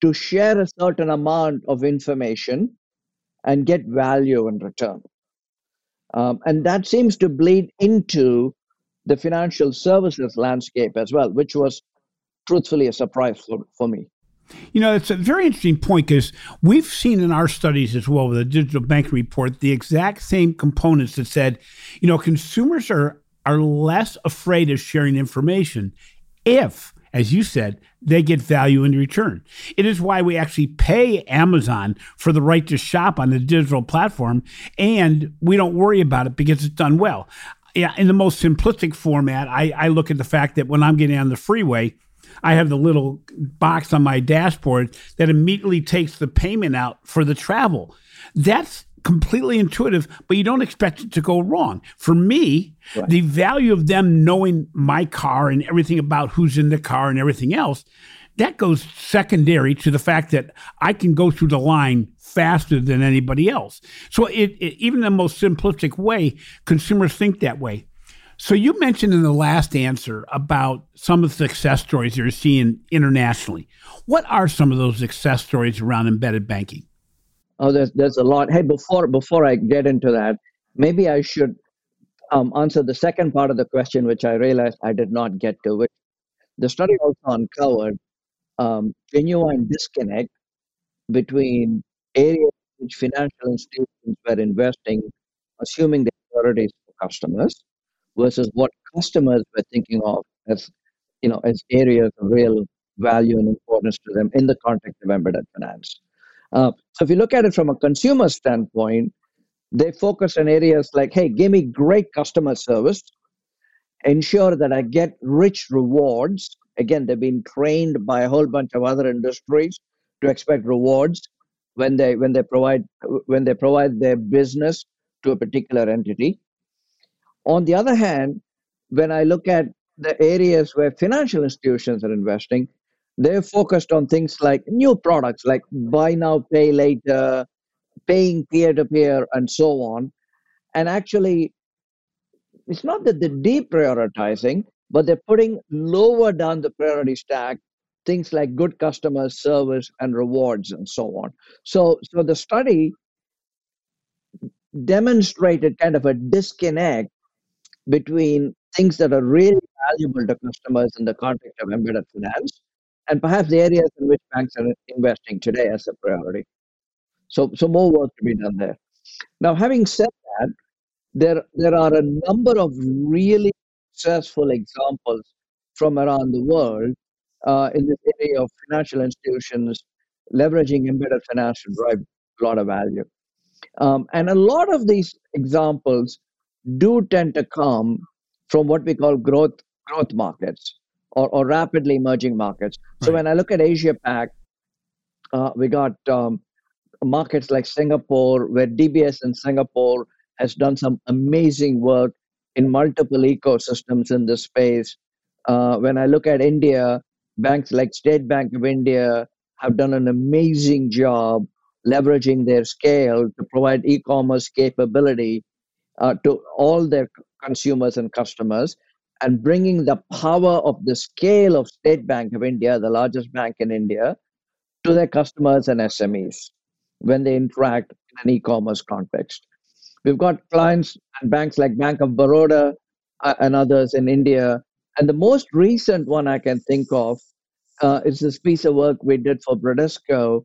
to 0.00 0.12
share 0.12 0.60
a 0.60 0.66
certain 0.78 1.10
amount 1.10 1.62
of 1.68 1.84
information 1.84 2.76
and 3.44 3.66
get 3.66 3.84
value 3.86 4.48
in 4.48 4.58
return. 4.58 5.00
Um, 6.14 6.40
and 6.46 6.64
that 6.64 6.86
seems 6.86 7.16
to 7.18 7.28
bleed 7.28 7.70
into 7.78 8.54
the 9.04 9.16
financial 9.16 9.72
services 9.72 10.36
landscape 10.36 10.96
as 10.96 11.12
well, 11.12 11.30
which 11.30 11.54
was 11.54 11.82
truthfully 12.48 12.88
a 12.88 12.92
surprise 12.92 13.38
for, 13.38 13.58
for 13.76 13.88
me. 13.88 14.08
You 14.72 14.80
know, 14.80 14.94
it's 14.94 15.10
a 15.10 15.16
very 15.16 15.46
interesting 15.46 15.78
point 15.78 16.06
because 16.06 16.32
we've 16.62 16.86
seen 16.86 17.20
in 17.20 17.32
our 17.32 17.48
studies 17.48 17.96
as 17.96 18.08
well 18.08 18.28
with 18.28 18.38
the 18.38 18.44
digital 18.44 18.80
banking 18.80 19.12
report 19.12 19.60
the 19.60 19.72
exact 19.72 20.22
same 20.22 20.54
components 20.54 21.16
that 21.16 21.26
said, 21.26 21.58
you 22.00 22.08
know, 22.08 22.18
consumers 22.18 22.90
are 22.90 23.20
are 23.44 23.60
less 23.60 24.18
afraid 24.24 24.70
of 24.70 24.80
sharing 24.80 25.16
information 25.16 25.94
if, 26.44 26.92
as 27.12 27.32
you 27.32 27.42
said, 27.42 27.80
they 28.02 28.22
get 28.22 28.40
value 28.40 28.84
in 28.84 28.92
return. 28.92 29.44
It 29.76 29.86
is 29.86 30.00
why 30.00 30.22
we 30.22 30.36
actually 30.36 30.68
pay 30.68 31.22
Amazon 31.22 31.96
for 32.16 32.32
the 32.32 32.42
right 32.42 32.66
to 32.68 32.76
shop 32.76 33.18
on 33.18 33.30
the 33.30 33.38
digital 33.38 33.82
platform, 33.82 34.42
and 34.78 35.34
we 35.40 35.56
don't 35.56 35.74
worry 35.74 36.00
about 36.00 36.26
it 36.26 36.36
because 36.36 36.64
it's 36.64 36.74
done 36.74 36.98
well. 36.98 37.28
Yeah, 37.74 37.92
in 37.98 38.06
the 38.06 38.14
most 38.14 38.42
simplistic 38.42 38.94
format, 38.94 39.48
I, 39.48 39.72
I 39.76 39.88
look 39.88 40.10
at 40.10 40.18
the 40.18 40.24
fact 40.24 40.56
that 40.56 40.66
when 40.66 40.82
I'm 40.82 40.96
getting 40.96 41.18
on 41.18 41.28
the 41.28 41.36
freeway, 41.36 41.94
I 42.42 42.54
have 42.54 42.68
the 42.68 42.76
little 42.76 43.22
box 43.36 43.92
on 43.92 44.02
my 44.02 44.20
dashboard 44.20 44.96
that 45.16 45.30
immediately 45.30 45.80
takes 45.80 46.18
the 46.18 46.28
payment 46.28 46.76
out 46.76 46.98
for 47.04 47.24
the 47.24 47.34
travel. 47.34 47.94
That's 48.34 48.84
completely 49.06 49.58
intuitive, 49.60 50.08
but 50.26 50.36
you 50.36 50.42
don't 50.42 50.62
expect 50.62 51.00
it 51.00 51.12
to 51.12 51.20
go 51.20 51.40
wrong. 51.40 51.80
For 51.96 52.14
me, 52.14 52.74
right. 52.96 53.08
the 53.08 53.20
value 53.20 53.72
of 53.72 53.86
them 53.86 54.24
knowing 54.24 54.66
my 54.72 55.04
car 55.04 55.48
and 55.48 55.62
everything 55.64 55.98
about 55.98 56.30
who's 56.30 56.58
in 56.58 56.70
the 56.70 56.78
car 56.78 57.08
and 57.08 57.18
everything 57.18 57.54
else, 57.54 57.84
that 58.36 58.56
goes 58.56 58.82
secondary 58.96 59.74
to 59.76 59.90
the 59.90 59.98
fact 59.98 60.32
that 60.32 60.50
I 60.80 60.92
can 60.92 61.14
go 61.14 61.30
through 61.30 61.48
the 61.48 61.58
line 61.58 62.08
faster 62.18 62.80
than 62.80 63.00
anybody 63.00 63.48
else. 63.48 63.80
So 64.10 64.26
it, 64.26 64.56
it, 64.60 64.74
even 64.78 65.00
the 65.00 65.10
most 65.10 65.40
simplistic 65.40 65.98
way, 65.98 66.36
consumers 66.64 67.14
think 67.14 67.40
that 67.40 67.58
way. 67.58 67.86
So 68.38 68.54
you 68.54 68.78
mentioned 68.78 69.14
in 69.14 69.22
the 69.22 69.32
last 69.32 69.74
answer 69.74 70.26
about 70.30 70.84
some 70.94 71.24
of 71.24 71.30
the 71.30 71.48
success 71.48 71.82
stories 71.82 72.16
you're 72.16 72.30
seeing 72.30 72.80
internationally. 72.90 73.66
What 74.04 74.24
are 74.28 74.46
some 74.46 74.72
of 74.72 74.78
those 74.78 74.98
success 74.98 75.44
stories 75.44 75.80
around 75.80 76.06
embedded 76.06 76.46
banking? 76.46 76.86
Oh, 77.58 77.72
there's 77.72 77.92
there's 77.92 78.18
a 78.18 78.24
lot. 78.24 78.50
Hey, 78.50 78.60
before 78.62 79.06
before 79.06 79.46
I 79.46 79.56
get 79.56 79.86
into 79.86 80.12
that, 80.12 80.36
maybe 80.74 81.08
I 81.08 81.22
should 81.22 81.56
um, 82.30 82.52
answer 82.54 82.82
the 82.82 82.94
second 82.94 83.32
part 83.32 83.50
of 83.50 83.56
the 83.56 83.64
question, 83.64 84.04
which 84.04 84.24
I 84.24 84.34
realized 84.34 84.76
I 84.82 84.92
did 84.92 85.10
not 85.10 85.38
get 85.38 85.56
to. 85.64 85.74
Which 85.74 85.92
the 86.58 86.68
study 86.68 86.94
also 87.00 87.18
uncovered 87.24 87.98
um, 88.58 88.92
genuine 89.14 89.66
disconnect 89.70 90.28
between 91.10 91.82
areas 92.14 92.50
in 92.78 92.84
which 92.84 92.94
financial 92.96 93.48
institutions 93.50 94.16
were 94.28 94.38
investing, 94.38 95.02
assuming 95.62 96.04
the 96.04 96.10
priorities 96.30 96.72
for 96.84 97.06
customers, 97.06 97.54
versus 98.16 98.50
what 98.54 98.70
customers 98.94 99.42
were 99.56 99.62
thinking 99.72 100.00
of 100.04 100.24
as 100.48 100.70
you 101.22 101.28
know 101.28 101.40
as 101.44 101.62
areas 101.70 102.10
of 102.18 102.30
real 102.30 102.64
value 102.98 103.38
and 103.38 103.48
importance 103.48 103.98
to 103.98 104.12
them 104.14 104.30
in 104.34 104.46
the 104.46 104.56
context 104.64 104.96
of 105.02 105.10
embedded 105.10 105.44
finance. 105.54 106.00
Uh, 106.52 106.72
so 106.92 107.04
if 107.04 107.10
you 107.10 107.16
look 107.16 107.34
at 107.34 107.44
it 107.44 107.54
from 107.54 107.68
a 107.68 107.74
consumer 107.74 108.28
standpoint, 108.28 109.12
they 109.72 109.92
focus 109.92 110.36
on 110.36 110.48
areas 110.48 110.90
like, 110.94 111.12
hey, 111.12 111.28
give 111.28 111.50
me 111.50 111.62
great 111.62 112.06
customer 112.14 112.54
service, 112.54 113.02
ensure 114.04 114.56
that 114.56 114.72
I 114.72 114.82
get 114.82 115.16
rich 115.20 115.66
rewards. 115.70 116.56
Again, 116.78 117.06
they've 117.06 117.18
been 117.18 117.42
trained 117.42 118.06
by 118.06 118.22
a 118.22 118.28
whole 118.28 118.46
bunch 118.46 118.70
of 118.74 118.84
other 118.84 119.08
industries 119.08 119.78
to 120.22 120.30
expect 120.30 120.64
rewards 120.64 121.20
when 121.74 121.96
they 121.96 122.16
when 122.16 122.32
they 122.32 122.42
provide 122.42 122.84
when 123.26 123.44
they 123.44 123.54
provide 123.54 124.00
their 124.00 124.16
business 124.16 124.84
to 125.22 125.32
a 125.32 125.36
particular 125.36 125.90
entity. 125.90 126.38
On 127.46 127.64
the 127.64 127.74
other 127.74 127.94
hand, 127.94 128.40
when 128.90 129.12
I 129.12 129.22
look 129.22 129.48
at 129.48 129.66
the 129.98 130.20
areas 130.20 130.72
where 130.74 130.90
financial 130.90 131.44
institutions 131.44 132.04
are 132.04 132.12
investing, 132.12 132.68
they're 133.16 133.42
focused 133.42 133.92
on 133.92 134.06
things 134.06 134.40
like 134.40 134.62
new 134.66 134.94
products 134.94 135.44
like 135.44 135.62
buy 135.72 136.14
now, 136.14 136.44
pay 136.52 136.72
later, 136.72 137.46
paying 138.06 138.44
peer 138.46 138.74
to 138.74 138.84
peer, 138.84 139.26
and 139.32 139.48
so 139.48 139.80
on. 139.80 140.12
And 140.74 140.88
actually, 140.88 141.52
it's 142.66 142.84
not 142.84 143.04
that 143.04 143.20
they're 143.20 143.30
deprioritizing, 143.30 144.64
but 144.90 145.06
they're 145.06 145.22
putting 145.26 145.60
lower 145.70 146.32
down 146.32 146.60
the 146.60 146.70
priority 146.70 147.16
stack 147.16 147.58
things 148.04 148.32
like 148.32 148.54
good 148.54 148.78
customer 148.78 149.28
service 149.28 149.90
and 150.00 150.14
rewards 150.14 150.70
and 150.72 150.88
so 150.88 151.08
on. 151.16 151.32
So, 151.64 151.98
so 152.04 152.22
the 152.22 152.36
study 152.36 152.92
demonstrated 154.84 155.78
kind 155.78 155.96
of 155.96 156.06
a 156.06 156.14
disconnect 156.14 157.10
between 157.88 158.54
things 158.76 158.96
that 158.98 159.12
are 159.12 159.24
really 159.24 159.58
valuable 159.88 160.26
to 160.26 160.36
customers 160.44 160.92
in 160.98 161.04
the 161.04 161.14
context 161.14 161.58
of 161.60 161.72
embedded 161.72 162.04
finance 162.12 162.60
and 163.08 163.20
perhaps 163.20 163.48
the 163.48 163.60
areas 163.60 163.88
in 164.00 164.08
which 164.08 164.20
banks 164.34 164.54
are 164.58 164.66
investing 164.88 165.38
today 165.38 165.68
as 165.68 165.86
a 165.86 165.94
priority. 165.94 166.44
So, 167.28 167.50
so 167.54 167.68
more 167.68 167.90
work 167.90 168.10
to 168.18 168.24
be 168.24 168.34
done 168.34 168.56
there. 168.56 168.76
Now, 169.40 169.54
having 169.54 169.86
said 169.86 170.08
that, 170.38 170.48
there 171.14 171.42
there 171.54 171.74
are 171.74 171.94
a 171.94 172.02
number 172.02 172.58
of 172.58 172.72
really 172.76 173.52
successful 173.92 174.50
examples 174.50 175.22
from 175.74 175.98
around 175.98 176.32
the 176.32 176.42
world 176.42 176.94
uh, 177.46 177.70
in 177.74 177.86
this 177.86 177.98
area 178.20 178.42
of 178.42 178.50
financial 178.68 179.00
institutions 179.00 179.82
leveraging 180.34 180.88
embedded 180.88 181.22
finance 181.28 181.62
to 181.62 181.72
drive 181.72 182.00
a 182.40 182.44
lot 182.44 182.58
of 182.58 182.66
value. 182.66 183.04
Um, 183.78 184.06
and 184.12 184.28
a 184.28 184.34
lot 184.34 184.72
of 184.72 184.86
these 184.86 185.14
examples 185.34 186.18
do 186.78 187.06
tend 187.10 187.34
to 187.34 187.44
come 187.44 187.98
from 188.48 188.66
what 188.66 188.84
we 188.84 188.94
call 188.94 189.16
growth 189.16 189.60
growth 189.86 190.12
markets 190.12 190.74
or, 191.12 191.28
or 191.28 191.46
rapidly 191.46 191.96
emerging 191.96 192.36
markets. 192.36 192.78
So 193.02 193.12
when 193.12 193.26
I 193.26 193.34
look 193.34 193.50
at 193.50 193.60
Asia 193.60 193.94
Pac, 193.94 194.30
uh, 195.32 195.50
we 195.56 195.68
got 195.68 195.92
um, 196.08 196.40
markets 197.04 197.50
like 197.50 197.66
Singapore, 197.66 198.46
where 198.46 198.66
DBS 198.66 199.24
in 199.24 199.34
Singapore 199.34 200.06
has 200.38 200.54
done 200.54 200.76
some 200.76 201.00
amazing 201.06 201.80
work 201.80 202.12
in 202.56 202.70
multiple 202.70 203.18
ecosystems 203.18 204.10
in 204.10 204.26
this 204.26 204.44
space. 204.44 204.96
Uh, 205.48 205.76
when 205.78 205.96
I 205.96 206.06
look 206.06 206.26
at 206.26 206.42
India, 206.42 207.00
banks 207.38 207.72
like 207.72 207.94
State 207.94 208.26
Bank 208.26 208.52
of 208.54 208.64
India 208.64 209.26
have 209.58 209.76
done 209.76 209.94
an 209.94 210.08
amazing 210.08 210.90
job 210.90 211.46
leveraging 211.86 212.46
their 212.46 212.64
scale 212.64 213.28
to 213.38 213.44
provide 213.50 213.86
e-commerce 213.86 214.48
capability 214.48 215.44
uh, 215.98 216.14
to 216.24 216.40
all 216.56 216.86
their 216.88 217.08
consumers 217.42 217.96
and 217.96 218.12
customers 218.12 218.76
and 219.22 219.42
bringing 219.42 219.84
the 219.84 219.96
power 220.12 220.58
of 220.64 220.84
the 220.84 220.94
scale 220.94 221.56
of 221.56 221.68
State 221.68 222.06
Bank 222.06 222.34
of 222.34 222.42
India, 222.42 222.78
the 222.78 222.90
largest 222.90 223.32
bank 223.32 223.56
in 223.60 223.70
India, 223.70 224.16
to 224.84 224.92
their 224.92 225.06
customers 225.06 225.68
and 225.68 225.80
SMEs 225.80 226.36
when 227.00 227.24
they 227.24 227.36
interact 227.36 227.92
in 227.92 228.28
an 228.30 228.36
e-commerce 228.36 228.82
context. 228.82 229.46
We've 230.04 230.18
got 230.18 230.40
clients 230.52 230.96
and 231.20 231.30
banks 231.30 231.58
like 231.58 231.76
Bank 231.76 232.00
of 232.00 232.10
Baroda 232.10 232.74
uh, 233.24 233.34
and 233.40 233.56
others 233.56 233.94
in 233.94 234.08
India. 234.08 234.62
And 234.98 235.08
the 235.08 235.12
most 235.14 235.48
recent 235.52 236.06
one 236.06 236.28
I 236.28 236.38
can 236.38 236.60
think 236.60 236.88
of 236.92 237.18
uh, 237.82 238.00
is 238.04 238.20
this 238.20 238.38
piece 238.38 238.64
of 238.64 238.74
work 238.74 238.98
we 239.02 239.16
did 239.16 239.42
for 239.42 239.56
Bradesco 239.56 240.42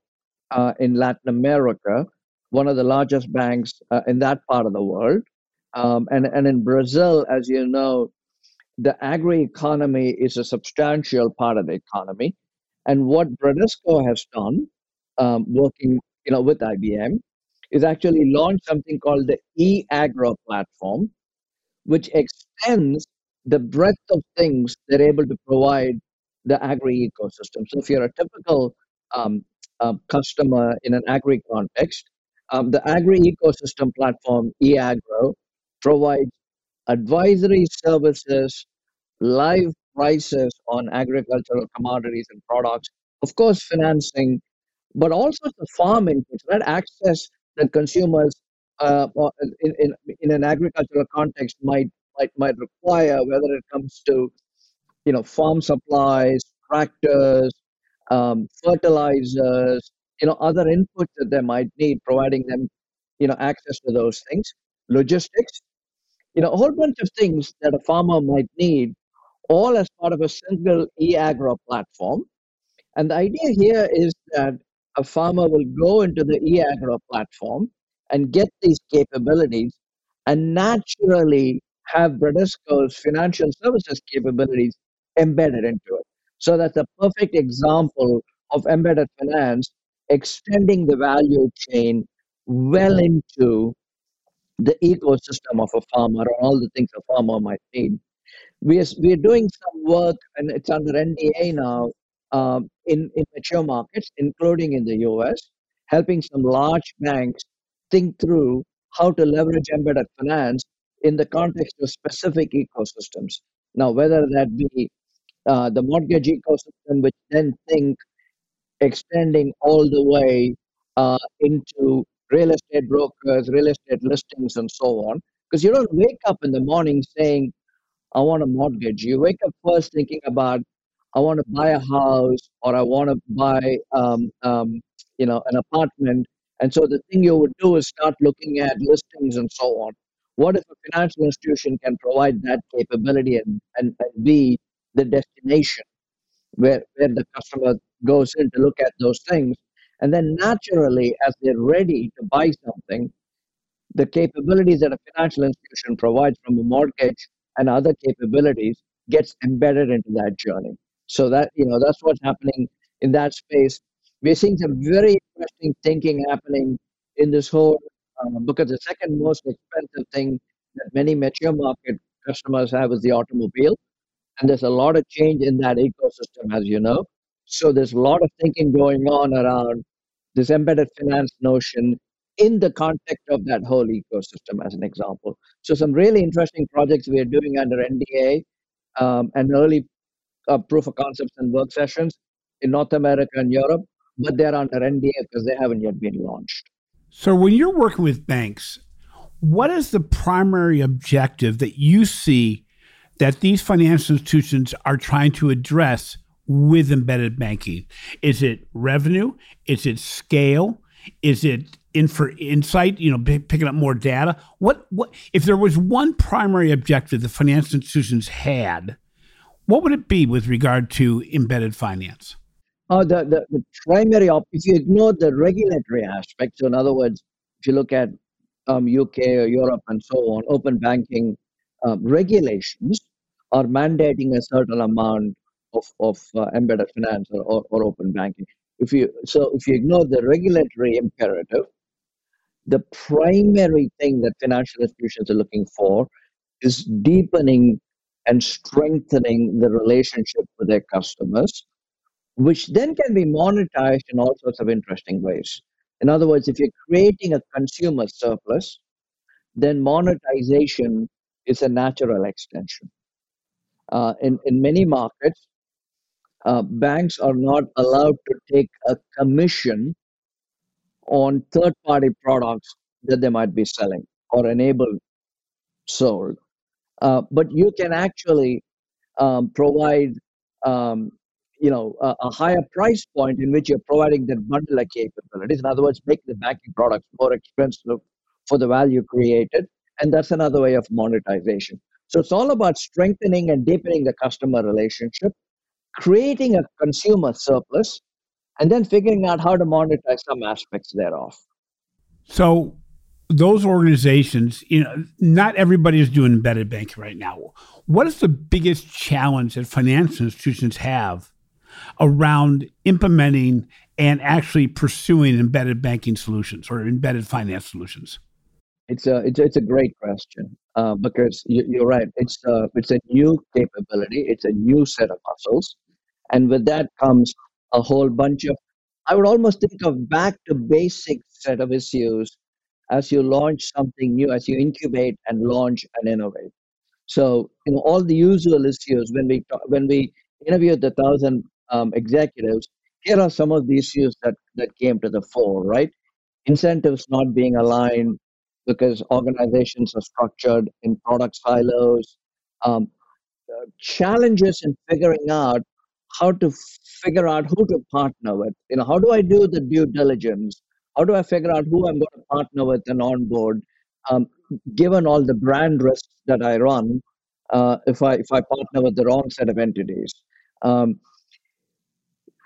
uh, 0.51 0.73
in 0.79 0.95
Latin 0.95 1.29
America, 1.29 2.05
one 2.49 2.67
of 2.67 2.75
the 2.75 2.83
largest 2.83 3.31
banks 3.31 3.73
uh, 3.91 4.01
in 4.07 4.19
that 4.19 4.39
part 4.49 4.65
of 4.65 4.73
the 4.73 4.83
world. 4.83 5.21
Um, 5.73 6.07
and, 6.11 6.25
and 6.25 6.47
in 6.47 6.63
Brazil, 6.63 7.25
as 7.29 7.47
you 7.47 7.67
know, 7.67 8.11
the 8.77 8.95
agri 9.03 9.43
economy 9.43 10.09
is 10.09 10.37
a 10.37 10.43
substantial 10.43 11.29
part 11.37 11.57
of 11.57 11.67
the 11.67 11.73
economy. 11.73 12.35
And 12.87 13.05
what 13.05 13.27
Bradesco 13.37 14.05
has 14.07 14.25
done, 14.33 14.67
um, 15.17 15.45
working 15.47 15.99
you 16.25 16.31
know 16.31 16.41
with 16.41 16.59
IBM, 16.59 17.19
is 17.71 17.83
actually 17.83 18.31
launched 18.33 18.65
something 18.65 18.99
called 18.99 19.27
the 19.27 19.37
e-agro 19.57 20.35
platform, 20.47 21.11
which 21.85 22.09
extends 22.13 23.05
the 23.45 23.59
breadth 23.59 24.05
of 24.11 24.23
things 24.37 24.75
they're 24.87 25.01
able 25.01 25.25
to 25.25 25.37
provide 25.47 25.99
the 26.45 26.63
agri 26.63 27.09
ecosystem. 27.11 27.65
So 27.67 27.79
if 27.79 27.89
you're 27.89 28.03
a 28.03 28.13
typical 28.13 28.75
um, 29.15 29.43
uh, 29.79 29.93
customer 30.09 30.75
in 30.83 30.93
an 30.93 31.03
agri 31.07 31.41
context, 31.51 32.09
um, 32.51 32.71
the 32.71 32.87
agri 32.87 33.19
ecosystem 33.19 33.93
platform 33.95 34.51
e-agro 34.61 35.33
provides 35.81 36.29
advisory 36.87 37.65
services 37.85 38.65
live 39.19 39.73
prices 39.95 40.51
on 40.67 40.89
agricultural 40.89 41.67
commodities 41.75 42.27
and 42.31 42.41
products, 42.47 42.89
of 43.23 43.35
course, 43.35 43.63
financing, 43.63 44.41
but 44.95 45.11
also 45.11 45.49
the 45.57 45.67
farm 45.77 46.07
inputs, 46.07 46.43
right? 46.49 46.61
Access 46.65 47.29
that 47.57 47.71
consumers 47.73 48.33
uh, 48.79 49.07
in, 49.61 49.73
in, 49.79 49.93
in 50.21 50.31
an 50.31 50.43
agricultural 50.43 51.05
context 51.13 51.57
might, 51.61 51.87
might, 52.19 52.31
might 52.37 52.55
require, 52.57 53.17
whether 53.23 53.53
it 53.55 53.63
comes 53.71 54.01
to 54.07 54.31
you 55.05 55.13
know, 55.13 55.23
farm 55.23 55.61
supplies, 55.61 56.41
tractors, 56.71 57.53
um, 58.11 58.47
fertilizers, 58.63 59.91
you 60.21 60.27
know, 60.27 60.33
other 60.33 60.65
inputs 60.65 61.11
that 61.17 61.29
they 61.31 61.41
might 61.41 61.69
need, 61.77 61.99
providing 62.05 62.45
them, 62.47 62.69
you 63.19 63.27
know, 63.27 63.35
access 63.39 63.79
to 63.79 63.91
those 63.91 64.21
things, 64.29 64.53
logistics, 64.89 65.61
you 66.35 66.41
know, 66.41 66.51
a 66.51 66.57
whole 66.57 66.71
bunch 66.71 66.97
of 67.01 67.09
things 67.17 67.53
that 67.61 67.73
a 67.73 67.79
farmer 67.79 68.21
might 68.21 68.49
need 68.57 68.93
all 69.49 69.77
as 69.77 69.87
part 69.99 70.13
of 70.13 70.21
a 70.21 70.29
single 70.29 70.87
e-agro 70.99 71.57
platform. 71.67 72.23
And 72.95 73.09
the 73.11 73.15
idea 73.15 73.51
here 73.59 73.89
is 73.91 74.13
that 74.33 74.53
a 74.97 75.03
farmer 75.03 75.47
will 75.47 75.65
go 75.81 76.01
into 76.01 76.23
the 76.23 76.39
e-agro 76.45 76.99
platform 77.11 77.69
and 78.11 78.31
get 78.31 78.49
these 78.61 78.79
capabilities 78.93 79.73
and 80.27 80.53
naturally 80.53 81.61
have 81.87 82.13
Bradesco's 82.13 82.95
financial 82.97 83.49
services 83.63 84.01
capabilities 84.11 84.75
embedded 85.17 85.65
into 85.65 85.95
it. 85.99 86.05
So 86.37 86.57
that's 86.57 86.77
a 86.77 86.85
perfect 86.99 87.35
example 87.35 88.21
of 88.51 88.65
embedded 88.67 89.07
finance 89.19 89.71
extending 90.09 90.85
the 90.85 90.97
value 90.97 91.49
chain 91.69 92.05
well 92.45 92.97
into 92.99 93.73
the 94.59 94.75
ecosystem 94.83 95.61
of 95.61 95.69
a 95.75 95.81
farmer 95.93 96.23
or 96.23 96.41
all 96.41 96.59
the 96.59 96.69
things 96.75 96.89
a 96.97 97.01
farmer 97.01 97.39
might 97.39 97.61
need. 97.73 97.99
We 98.61 98.79
are, 98.79 98.85
we 98.99 99.13
are 99.13 99.17
doing 99.17 99.49
some 99.49 99.83
work, 99.83 100.17
and 100.37 100.51
it's 100.51 100.69
under 100.69 100.93
NDA 100.93 101.55
now, 101.55 101.91
um, 102.31 102.69
in, 102.85 103.09
in 103.15 103.23
mature 103.35 103.63
markets, 103.63 104.11
including 104.17 104.73
in 104.73 104.85
the 104.85 104.97
US, 104.97 105.49
helping 105.85 106.21
some 106.21 106.43
large 106.43 106.93
banks 106.99 107.43
think 107.89 108.19
through 108.19 108.63
how 108.91 109.11
to 109.11 109.25
leverage 109.25 109.69
embedded 109.73 110.05
finance 110.17 110.63
in 111.01 111.15
the 111.15 111.25
context 111.25 111.75
of 111.81 111.89
specific 111.89 112.51
ecosystems. 112.51 113.41
Now, 113.75 113.91
whether 113.91 114.21
that 114.31 114.55
be 114.55 114.89
uh, 115.47 115.69
the 115.69 115.81
mortgage 115.81 116.27
ecosystem, 116.27 117.01
which 117.01 117.15
then 117.29 117.53
think 117.67 117.97
extending 118.79 119.53
all 119.61 119.89
the 119.89 120.03
way 120.03 120.55
uh, 120.97 121.17
into 121.39 122.05
real 122.31 122.51
estate 122.51 122.89
brokers, 122.89 123.49
real 123.49 123.67
estate 123.67 124.03
listings, 124.03 124.57
and 124.57 124.69
so 124.71 124.85
on. 125.09 125.21
Because 125.49 125.63
you 125.63 125.73
don't 125.73 125.93
wake 125.93 126.19
up 126.27 126.37
in 126.43 126.51
the 126.51 126.61
morning 126.61 127.03
saying, 127.17 127.51
I 128.13 128.21
want 128.21 128.43
a 128.43 128.47
mortgage. 128.47 129.03
You 129.03 129.19
wake 129.21 129.39
up 129.45 129.53
first 129.65 129.93
thinking 129.93 130.21
about, 130.25 130.61
I 131.15 131.19
want 131.19 131.39
to 131.39 131.45
buy 131.49 131.69
a 131.71 131.79
house 131.79 132.39
or 132.61 132.75
I 132.75 132.81
want 132.81 133.09
to 133.09 133.17
buy, 133.29 133.77
um, 133.93 134.31
um, 134.43 134.81
you 135.17 135.27
know, 135.27 135.43
an 135.47 135.57
apartment. 135.57 136.27
And 136.61 136.73
so 136.73 136.87
the 136.87 137.01
thing 137.11 137.23
you 137.23 137.37
would 137.37 137.53
do 137.59 137.77
is 137.77 137.87
start 137.87 138.15
looking 138.21 138.59
at 138.59 138.77
listings 138.81 139.37
and 139.37 139.49
so 139.51 139.65
on. 139.81 139.93
What 140.37 140.57
if 140.57 140.63
a 140.71 140.75
financial 140.91 141.25
institution 141.25 141.77
can 141.83 141.97
provide 141.99 142.41
that 142.43 142.61
capability 142.77 143.37
and, 143.37 143.61
and, 143.77 143.95
and 143.99 144.25
be 144.25 144.59
the 144.95 145.05
destination 145.05 145.85
where, 146.55 146.83
where 146.95 147.09
the 147.09 147.25
customer 147.35 147.75
goes 148.05 148.33
in 148.37 148.49
to 148.55 148.61
look 148.61 148.79
at 148.81 148.93
those 148.99 149.19
things? 149.29 149.55
And 150.01 150.13
then 150.13 150.35
naturally, 150.39 151.15
as 151.25 151.33
they're 151.41 151.59
ready 151.59 152.11
to 152.17 152.25
buy 152.25 152.51
something, 152.65 153.11
the 153.93 154.05
capabilities 154.05 154.79
that 154.79 154.93
a 154.93 154.97
financial 155.13 155.43
institution 155.43 155.97
provides 155.97 156.37
from 156.43 156.57
a 156.57 156.63
mortgage 156.63 157.27
and 157.57 157.69
other 157.69 157.93
capabilities 158.05 158.81
gets 159.09 159.35
embedded 159.43 159.89
into 159.89 160.09
that 160.13 160.37
journey. 160.37 160.75
So 161.07 161.29
that 161.29 161.51
you 161.55 161.65
know 161.65 161.79
that's 161.79 162.01
what's 162.01 162.19
happening 162.23 162.67
in 163.01 163.11
that 163.11 163.33
space. 163.33 163.79
We're 164.21 164.35
seeing 164.35 164.57
some 164.57 164.81
very 164.81 165.17
interesting 165.37 165.75
thinking 165.83 166.23
happening 166.29 166.77
in 167.17 167.31
this 167.31 167.49
whole 167.49 167.79
um, 168.23 168.45
because 168.45 168.69
the 168.69 168.77
second 168.77 169.19
most 169.19 169.43
expensive 169.45 170.07
thing 170.13 170.39
that 170.75 170.89
many 170.93 171.15
mature 171.15 171.51
market 171.51 171.99
customers 172.25 172.71
have 172.71 172.91
is 172.91 173.01
the 173.01 173.11
automobile, 173.11 173.75
and 174.39 174.49
there's 174.49 174.63
a 174.63 174.69
lot 174.69 174.95
of 174.95 175.07
change 175.09 175.43
in 175.43 175.57
that 175.57 175.77
ecosystem, 175.77 176.55
as 176.55 176.65
you 176.65 176.79
know. 176.79 177.03
So 177.45 177.73
there's 177.73 177.93
a 177.93 177.99
lot 177.99 178.21
of 178.23 178.29
thinking 178.39 178.71
going 178.71 179.05
on 179.07 179.33
around 179.33 179.83
this 180.35 180.49
embedded 180.49 180.87
finance 180.97 181.31
notion 181.41 181.97
in 182.37 182.59
the 182.59 182.71
context 182.71 183.23
of 183.29 183.45
that 183.45 183.63
whole 183.63 183.85
ecosystem, 183.85 184.65
as 184.65 184.73
an 184.73 184.83
example. 184.83 185.37
So, 185.61 185.73
some 185.73 185.91
really 185.91 186.21
interesting 186.23 186.67
projects 186.73 187.07
we 187.07 187.19
are 187.19 187.25
doing 187.25 187.57
under 187.59 187.77
NDA 187.77 188.43
um, 188.99 189.31
and 189.35 189.53
early 189.53 189.85
uh, 190.47 190.57
proof 190.57 190.87
of 190.87 190.95
concepts 190.95 191.33
and 191.37 191.51
work 191.51 191.71
sessions 191.71 192.17
in 192.61 192.71
North 192.71 192.93
America 192.93 193.31
and 193.35 193.51
Europe, 193.51 193.81
but 194.17 194.37
they're 194.37 194.55
under 194.55 194.79
NDA 194.79 195.11
because 195.21 195.45
they 195.45 195.55
haven't 195.59 195.81
yet 195.81 195.99
been 195.99 196.17
launched. 196.17 196.69
So, 197.09 197.35
when 197.35 197.53
you're 197.53 197.77
working 197.77 198.03
with 198.03 198.25
banks, 198.25 198.79
what 199.39 199.69
is 199.69 199.91
the 199.91 199.99
primary 199.99 200.81
objective 200.81 201.57
that 201.59 201.77
you 201.77 202.05
see 202.05 202.65
that 203.19 203.41
these 203.41 203.61
financial 203.61 204.15
institutions 204.15 204.73
are 204.85 204.97
trying 204.97 205.31
to 205.33 205.49
address 205.49 206.17
with 206.51 206.91
embedded 206.91 207.39
banking? 207.39 207.85
Is 208.21 208.43
it 208.43 208.67
revenue? 208.73 209.33
Is 209.65 209.85
it 209.85 209.99
scale? 209.99 210.81
Is 211.21 211.43
it 211.43 211.77
in 211.93 212.07
for 212.07 212.31
insight? 212.37 212.99
You 212.99 213.17
know, 213.17 213.23
picking 213.23 213.67
up 213.67 213.75
more 213.75 213.93
data. 213.93 214.35
What 214.59 214.85
what 214.89 215.13
if 215.33 215.43
there 215.45 215.57
was 215.57 215.77
one 215.77 216.13
primary 216.13 216.71
objective 216.71 217.21
the 217.21 217.29
financial 217.29 217.77
institutions 217.77 218.27
had? 218.27 218.97
What 219.65 219.83
would 219.83 219.93
it 219.93 220.07
be 220.07 220.25
with 220.25 220.47
regard 220.47 220.91
to 220.91 221.23
embedded 221.31 221.75
finance? 221.75 222.35
Uh, 222.89 223.05
the, 223.05 223.23
the, 223.23 223.45
the 223.51 223.63
primary, 223.87 224.27
op- 224.27 224.47
if 224.51 224.65
you 224.65 224.75
ignore 224.75 225.13
the 225.13 225.33
regulatory 225.33 226.03
aspect, 226.03 226.57
so 226.57 226.67
in 226.67 226.75
other 226.75 226.93
words, 226.93 227.23
if 227.61 227.67
you 227.67 227.73
look 227.73 227.93
at 227.93 228.09
um, 228.67 228.85
UK 228.85 229.19
or 229.19 229.47
Europe 229.47 229.79
and 229.87 230.03
so 230.03 230.17
on, 230.17 230.43
open 230.49 230.77
banking 230.77 231.37
um, 231.85 232.05
regulations 232.05 232.99
are 233.53 233.63
mandating 233.63 234.35
a 234.35 234.41
certain 234.41 234.81
amount 234.81 235.37
of, 235.73 235.85
of 235.99 236.19
uh, 236.35 236.47
embedded 236.55 236.89
finance 236.93 237.27
or, 237.31 237.43
or, 237.43 237.63
or, 237.69 237.83
open 237.83 238.11
banking. 238.11 238.45
If 238.79 238.91
you 238.93 239.09
so 239.25 239.51
if 239.53 239.67
you 239.67 239.75
ignore 239.75 240.05
the 240.05 240.21
regulatory 240.25 240.97
imperative, 240.97 241.65
the 242.65 242.79
primary 242.91 243.89
thing 243.99 244.21
that 244.21 244.33
financial 244.41 244.81
institutions 244.81 245.29
are 245.29 245.35
looking 245.35 245.65
for 245.75 246.07
is 246.61 246.83
deepening 247.01 247.79
and 248.27 248.43
strengthening 248.43 249.59
the 249.59 249.69
relationship 249.69 250.45
with 250.59 250.67
their 250.67 250.81
customers, 250.81 251.65
which 252.35 252.67
then 252.67 252.95
can 252.95 253.13
be 253.13 253.25
monetized 253.25 254.05
in 254.09 254.19
all 254.19 254.35
sorts 254.39 254.59
of 254.59 254.69
interesting 254.69 255.21
ways. 255.21 255.61
In 256.01 256.09
other 256.09 256.27
words, 256.27 256.47
if 256.47 256.59
you're 256.59 256.69
creating 256.87 257.33
a 257.33 257.41
consumer 257.55 258.05
surplus, 258.07 258.79
then 259.55 259.81
monetization 259.81 261.09
is 261.45 261.61
a 261.61 261.69
natural 261.69 262.25
extension. 262.25 262.89
Uh, 263.91 264.13
in, 264.21 264.39
in 264.45 264.61
many 264.61 264.85
markets, 264.85 265.47
uh, 266.45 266.61
banks 266.61 267.19
are 267.19 267.33
not 267.33 267.63
allowed 267.77 268.15
to 268.27 268.35
take 268.51 268.69
a 268.87 268.95
commission 269.17 269.95
on 271.07 271.43
third 271.51 271.73
party 271.85 272.09
products 272.23 272.73
that 273.03 273.21
they 273.21 273.29
might 273.29 273.53
be 273.53 273.65
selling 273.65 274.05
or 274.31 274.49
enable 274.49 274.97
sold. 275.87 276.37
Uh, 277.01 277.21
but 277.31 277.51
you 277.51 277.71
can 277.77 277.91
actually 277.91 278.63
um, 279.19 279.51
provide 279.55 280.13
um, 280.65 281.11
you 281.59 281.69
know 281.69 281.95
a, 282.01 282.15
a, 282.21 282.29
higher 282.29 282.61
price 282.73 283.05
point 283.15 283.39
in 283.39 283.51
which 283.51 283.69
you're 283.69 283.85
providing 283.87 284.25
that 284.25 284.47
bundle 284.47 284.79
of 284.79 284.87
capabilities 284.89 285.59
in 285.59 285.65
other 285.65 285.83
words 285.83 286.01
make 286.05 286.23
the 286.25 286.35
banking 286.35 286.73
products 286.75 287.07
more 287.19 287.33
expensive 287.33 287.99
for 288.47 288.57
the 288.57 288.67
value 288.67 289.03
created 289.03 289.65
and 289.99 290.13
that's 290.13 290.31
another 290.31 290.61
way 290.61 290.73
of 290.73 290.85
monetization 290.89 291.79
so 292.07 292.19
it's 292.19 292.31
all 292.31 292.51
about 292.51 292.77
strengthening 292.77 293.51
and 293.51 293.65
deepening 293.65 294.03
the 294.03 294.13
customer 294.13 294.63
relationship 294.63 295.31
creating 295.95 296.55
a 296.55 296.63
consumer 296.79 297.33
surplus, 297.33 298.01
and 298.59 298.71
then 298.71 298.83
figuring 298.83 299.25
out 299.25 299.39
how 299.39 299.55
to 299.57 299.65
monetize 299.65 300.19
some 300.27 300.43
aspects 300.43 300.93
thereof. 300.93 301.35
So, 302.25 302.75
those 303.29 303.65
organizations, 303.65 304.63
you 304.67 304.83
know, 304.83 305.05
not 305.19 305.55
everybody 305.55 306.01
is 306.01 306.09
doing 306.09 306.33
embedded 306.33 306.69
banking 306.69 307.01
right 307.01 307.17
now. 307.17 307.53
What 307.85 308.05
is 308.07 308.19
the 308.19 308.27
biggest 308.27 308.91
challenge 308.91 309.55
that 309.55 309.67
financial 309.67 310.25
institutions 310.25 310.77
have 310.77 311.31
around 311.99 312.69
implementing 312.83 313.67
and 313.97 314.21
actually 314.21 314.67
pursuing 314.67 315.39
embedded 315.39 315.81
banking 315.81 316.15
solutions 316.15 316.69
or 316.69 316.81
embedded 316.81 317.27
finance 317.27 317.65
solutions? 317.65 318.19
It's 318.89 319.07
a 319.07 319.17
it's, 319.17 319.39
it's 319.39 319.55
a 319.55 319.61
great 319.61 319.95
question 319.97 320.57
uh, 320.75 320.95
because 320.95 321.43
you, 321.45 321.81
are 321.81 321.87
right. 321.87 322.07
It's 322.17 322.43
a, 322.45 322.67
it's 322.75 322.91
a 322.91 322.99
new 323.07 323.41
capability. 323.55 324.25
It's 324.27 324.43
a 324.43 324.51
new 324.51 324.85
set 324.85 325.11
of 325.11 325.17
muscles, 325.27 325.77
and 326.31 326.49
with 326.49 326.65
that 326.65 326.89
comes 326.99 327.33
a 327.73 327.81
whole 327.81 328.09
bunch 328.09 328.45
of. 328.45 328.57
I 329.07 329.15
would 329.15 329.27
almost 329.27 329.61
think 329.61 329.83
of 329.85 330.09
back 330.09 330.37
to 330.47 330.55
basic 330.55 331.19
set 331.29 331.59
of 331.61 331.71
issues 331.71 332.37
as 332.91 333.11
you 333.11 333.23
launch 333.23 333.63
something 333.75 334.15
new, 334.15 334.31
as 334.31 334.47
you 334.47 334.57
incubate 334.59 335.17
and 335.27 335.41
launch 335.41 335.85
and 335.97 336.09
innovate. 336.11 336.51
So 337.07 337.49
you 337.65 337.73
know 337.73 337.79
all 337.81 338.03
the 338.03 338.15
usual 338.15 338.65
issues 338.65 339.11
when 339.13 339.27
we 339.27 339.43
talk, 339.51 339.61
when 339.67 339.87
we 339.87 340.13
interviewed 340.47 340.81
the 340.81 340.91
thousand 340.91 341.43
um, 341.71 341.93
executives. 341.95 342.67
Here 343.01 343.19
are 343.19 343.29
some 343.31 343.51
of 343.51 343.67
the 343.67 343.77
issues 343.77 344.15
that 344.23 344.35
that 344.55 344.75
came 344.77 344.99
to 345.01 345.09
the 345.09 345.21
fore. 345.33 345.63
Right, 345.65 345.91
incentives 346.45 347.05
not 347.09 347.33
being 347.35 347.55
aligned 347.57 348.19
because 348.67 349.03
organizations 349.11 349.93
are 349.95 350.01
structured 350.01 350.69
in 350.83 350.97
product 351.05 351.37
silos. 351.37 352.17
Um, 352.65 352.89
uh, 353.51 353.65
challenges 353.79 354.61
in 354.63 354.75
figuring 354.89 355.29
out 355.29 355.61
how 356.19 356.31
to 356.31 356.51
figure 357.03 357.27
out 357.27 357.45
who 357.47 357.65
to 357.67 357.79
partner 357.91 358.35
with. 358.35 358.53
You 358.69 358.77
know, 358.77 358.85
how 358.85 358.99
do 358.99 359.11
I 359.11 359.21
do 359.21 359.47
the 359.47 359.61
due 359.61 359.85
diligence? 359.85 360.61
How 360.97 361.05
do 361.05 361.15
I 361.15 361.23
figure 361.23 361.51
out 361.51 361.65
who 361.69 361.87
I'm 361.87 361.99
going 361.99 362.15
to 362.15 362.23
partner 362.29 362.65
with 362.65 362.81
and 362.87 363.01
onboard? 363.01 363.61
Um, 364.09 364.27
given 364.75 365.05
all 365.07 365.23
the 365.23 365.33
brand 365.33 365.81
risks 365.81 366.09
that 366.25 366.43
I 366.43 366.57
run, 366.57 367.01
uh, 367.51 367.77
if 367.85 368.01
I 368.01 368.15
if 368.15 368.31
I 368.31 368.41
partner 368.41 368.81
with 368.81 368.95
the 368.95 369.05
wrong 369.05 369.29
set 369.29 369.49
of 369.49 369.57
entities, 369.57 370.11
um, 370.63 370.99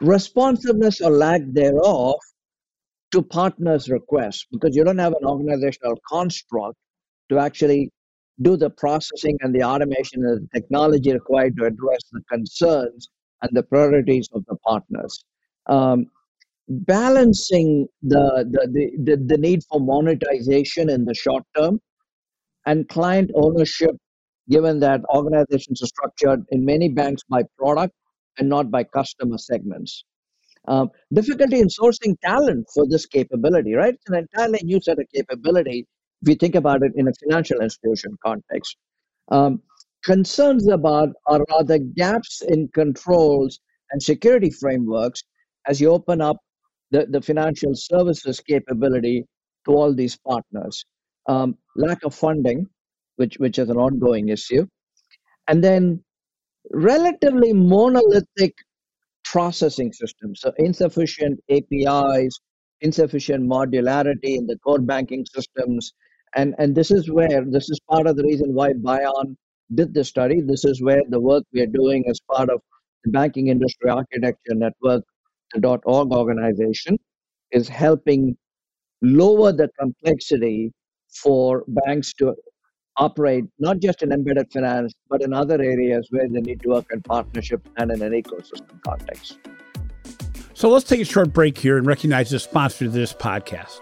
responsiveness 0.01 1.01
or 1.01 1.11
lack 1.11 1.41
thereof 1.45 2.15
to 3.11 3.21
partners' 3.21 3.89
requests 3.89 4.45
because 4.51 4.75
you 4.75 4.83
don't 4.83 4.97
have 4.97 5.13
an 5.13 5.25
organizational 5.25 5.95
construct 6.09 6.77
to 7.29 7.39
actually 7.39 7.89
do 8.41 8.57
the 8.57 8.69
processing 8.69 9.37
and 9.41 9.55
the 9.55 9.63
automation 9.63 10.23
and 10.25 10.41
the 10.41 10.59
technology 10.59 11.13
required 11.13 11.55
to 11.57 11.65
address 11.65 12.01
the 12.11 12.21
concerns 12.29 13.09
and 13.41 13.51
the 13.53 13.63
priorities 13.63 14.27
of 14.33 14.43
the 14.47 14.55
partners. 14.57 15.23
Um, 15.67 16.07
balancing 16.67 17.87
the, 18.01 18.45
the, 18.49 18.91
the, 19.03 19.17
the, 19.17 19.37
need 19.37 19.61
for 19.69 19.79
monetization 19.79 20.89
in 20.89 21.05
the 21.05 21.13
short 21.13 21.43
term 21.55 21.79
and 22.65 22.89
client 22.89 23.31
ownership, 23.35 23.95
given 24.49 24.79
that 24.79 25.01
organizations 25.13 25.81
are 25.83 25.87
structured 25.87 26.43
in 26.49 26.65
many 26.65 26.89
banks 26.89 27.21
by 27.29 27.43
product 27.57 27.93
and 28.37 28.49
not 28.49 28.71
by 28.71 28.83
customer 28.83 29.37
segments. 29.37 30.03
Um, 30.67 30.89
difficulty 31.13 31.59
in 31.59 31.67
sourcing 31.67 32.15
talent 32.23 32.65
for 32.73 32.87
this 32.87 33.05
capability, 33.05 33.73
right? 33.73 33.93
It's 33.93 34.09
an 34.09 34.15
entirely 34.15 34.59
new 34.63 34.81
set 34.81 34.97
of 34.99 35.05
capability 35.13 35.87
if 36.21 36.29
you 36.29 36.35
think 36.35 36.55
about 36.55 36.81
it 36.81 36.91
in 36.95 37.07
a 37.07 37.11
financial 37.23 37.61
institution 37.61 38.17
context. 38.23 38.77
Um, 39.29 39.61
concerns 40.05 40.67
about 40.67 41.09
are 41.25 41.43
rather 41.49 41.79
gaps 41.79 42.41
in 42.47 42.69
controls 42.69 43.59
and 43.91 44.01
security 44.01 44.51
frameworks 44.51 45.21
as 45.67 45.81
you 45.81 45.89
open 45.89 46.21
up 46.21 46.37
the, 46.91 47.07
the 47.09 47.21
financial 47.21 47.73
services 47.73 48.39
capability 48.39 49.25
to 49.65 49.71
all 49.71 49.93
these 49.93 50.17
partners. 50.17 50.85
Um, 51.27 51.57
lack 51.75 52.03
of 52.03 52.13
funding, 52.13 52.67
which, 53.15 53.35
which 53.39 53.57
is 53.57 53.69
an 53.69 53.77
ongoing 53.77 54.29
issue. 54.29 54.67
And 55.47 55.63
then 55.63 56.03
relatively 56.71 57.51
monolithic 57.51 58.53
processing 59.23 59.91
systems. 59.91 60.41
So 60.41 60.53
insufficient 60.57 61.39
APIs, 61.49 62.39
insufficient 62.81 63.49
modularity 63.49 64.37
in 64.37 64.45
the 64.45 64.57
core 64.59 64.79
banking 64.79 65.25
systems. 65.33 65.93
And, 66.35 66.53
and 66.59 66.75
this 66.75 66.91
is 66.91 67.09
where, 67.09 67.43
this 67.43 67.69
is 67.71 67.79
part 67.89 68.05
of 68.05 68.17
the 68.17 68.23
reason 68.23 68.53
why 68.53 68.73
BIAN 68.73 69.35
did 69.73 69.93
the 69.93 70.03
study. 70.03 70.41
This 70.41 70.65
is 70.65 70.81
where 70.81 71.01
the 71.09 71.19
work 71.19 71.43
we 71.53 71.61
are 71.61 71.67
doing 71.67 72.05
as 72.09 72.19
part 72.31 72.49
of 72.49 72.61
the 73.03 73.11
Banking 73.11 73.47
Industry 73.47 73.89
Architecture 73.89 74.55
Network, 74.55 75.03
the 75.53 75.79
.org 75.85 76.11
organization, 76.11 76.97
is 77.51 77.67
helping 77.67 78.37
lower 79.01 79.51
the 79.51 79.69
complexity 79.79 80.71
for 81.09 81.63
banks 81.67 82.13
to 82.13 82.35
operate 82.97 83.45
not 83.59 83.79
just 83.79 84.03
in 84.03 84.11
embedded 84.11 84.51
finance, 84.51 84.93
but 85.09 85.21
in 85.21 85.33
other 85.33 85.61
areas 85.61 86.07
where 86.11 86.27
they 86.29 86.41
need 86.41 86.61
to 86.61 86.69
work 86.69 86.85
in 86.91 87.01
partnership 87.01 87.67
and 87.77 87.91
in 87.91 88.01
an 88.01 88.13
ecosystem 88.13 88.81
context. 88.83 89.37
So 90.53 90.69
let's 90.69 90.85
take 90.85 91.01
a 91.01 91.05
short 91.05 91.33
break 91.33 91.57
here 91.57 91.77
and 91.77 91.85
recognize 91.85 92.29
the 92.29 92.39
sponsor 92.39 92.85
of 92.85 92.93
this 92.93 93.13
podcast. 93.13 93.81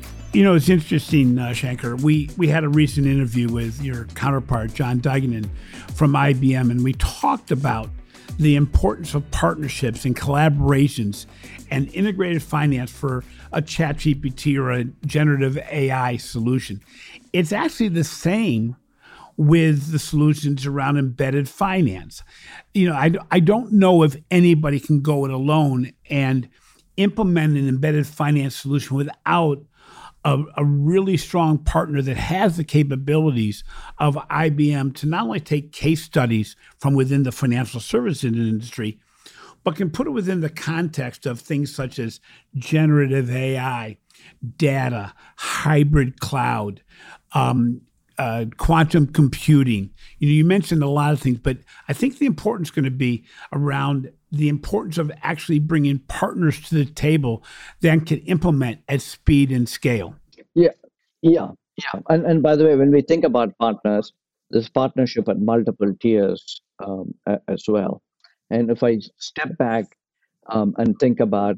You 0.33 0.43
know, 0.45 0.55
it's 0.55 0.69
interesting, 0.69 1.37
uh, 1.37 1.47
Shanker. 1.49 2.01
We 2.01 2.29
we 2.37 2.47
had 2.47 2.63
a 2.63 2.69
recent 2.69 3.05
interview 3.05 3.49
with 3.49 3.83
your 3.83 4.05
counterpart, 4.15 4.73
John 4.73 5.01
Duigenan 5.01 5.49
from 5.93 6.13
IBM, 6.13 6.71
and 6.71 6.85
we 6.85 6.93
talked 6.93 7.51
about 7.51 7.89
the 8.37 8.55
importance 8.55 9.13
of 9.13 9.29
partnerships 9.31 10.05
and 10.05 10.15
collaborations 10.15 11.25
and 11.69 11.93
integrated 11.93 12.41
finance 12.41 12.89
for 12.89 13.25
a 13.51 13.61
ChatGPT 13.61 14.57
or 14.57 14.71
a 14.71 14.85
generative 15.05 15.57
AI 15.69 16.15
solution. 16.15 16.81
It's 17.33 17.51
actually 17.51 17.89
the 17.89 18.05
same 18.05 18.77
with 19.35 19.91
the 19.91 19.99
solutions 19.99 20.65
around 20.65 20.97
embedded 20.97 21.49
finance. 21.49 22.23
You 22.73 22.89
know, 22.89 22.95
I, 22.95 23.11
I 23.31 23.41
don't 23.41 23.73
know 23.73 24.03
if 24.03 24.15
anybody 24.31 24.79
can 24.79 25.01
go 25.01 25.25
it 25.25 25.31
alone 25.31 25.91
and 26.09 26.47
implement 26.95 27.57
an 27.57 27.67
embedded 27.67 28.07
finance 28.07 28.55
solution 28.55 28.95
without 28.95 29.61
a, 30.23 30.43
a, 30.57 30.63
really 30.63 31.17
strong 31.17 31.57
partner 31.57 32.01
that 32.01 32.17
has 32.17 32.57
the 32.57 32.63
capabilities 32.63 33.63
of 33.97 34.15
IBM 34.15 34.95
to 34.95 35.07
not 35.07 35.23
only 35.23 35.39
take 35.39 35.71
case 35.71 36.03
studies 36.03 36.55
from 36.79 36.93
within 36.93 37.23
the 37.23 37.31
financial 37.31 37.79
services 37.79 38.23
industry, 38.23 38.99
but 39.63 39.75
can 39.75 39.89
put 39.89 40.07
it 40.07 40.11
within 40.11 40.41
the 40.41 40.49
context 40.49 41.25
of 41.25 41.39
things 41.39 41.73
such 41.73 41.99
as 41.99 42.19
generative 42.55 43.29
AI, 43.29 43.97
data, 44.57 45.13
hybrid 45.37 46.19
cloud, 46.19 46.81
um, 47.33 47.81
uh, 48.17 48.45
quantum 48.57 49.07
computing. 49.07 49.89
You 50.19 50.27
know, 50.27 50.33
you 50.33 50.45
mentioned 50.45 50.83
a 50.83 50.89
lot 50.89 51.13
of 51.13 51.19
things, 51.19 51.39
but 51.39 51.57
I 51.87 51.93
think 51.93 52.17
the 52.17 52.25
importance 52.25 52.67
is 52.67 52.71
going 52.71 52.85
to 52.85 52.91
be 52.91 53.25
around 53.51 54.11
the 54.31 54.49
importance 54.49 54.97
of 54.97 55.11
actually 55.21 55.59
bringing 55.59 55.99
partners 55.99 56.61
to 56.69 56.75
the 56.75 56.85
table 56.85 57.43
that 57.81 58.05
can 58.05 58.19
implement 58.19 58.79
at 58.87 59.01
speed 59.01 59.51
and 59.51 59.67
scale. 59.67 60.15
Yeah, 60.55 60.69
yeah, 61.21 61.49
yeah. 61.77 62.01
And 62.09 62.25
and 62.25 62.41
by 62.41 62.55
the 62.55 62.65
way, 62.65 62.75
when 62.75 62.91
we 62.91 63.01
think 63.01 63.23
about 63.23 63.57
partners, 63.57 64.13
there's 64.49 64.69
partnership 64.69 65.27
at 65.29 65.39
multiple 65.39 65.93
tiers 65.99 66.61
um, 66.83 67.13
as 67.47 67.63
well. 67.67 68.01
And 68.49 68.69
if 68.69 68.83
I 68.83 68.99
step 69.17 69.57
back 69.57 69.85
um, 70.49 70.73
and 70.77 70.97
think 70.99 71.19
about 71.19 71.55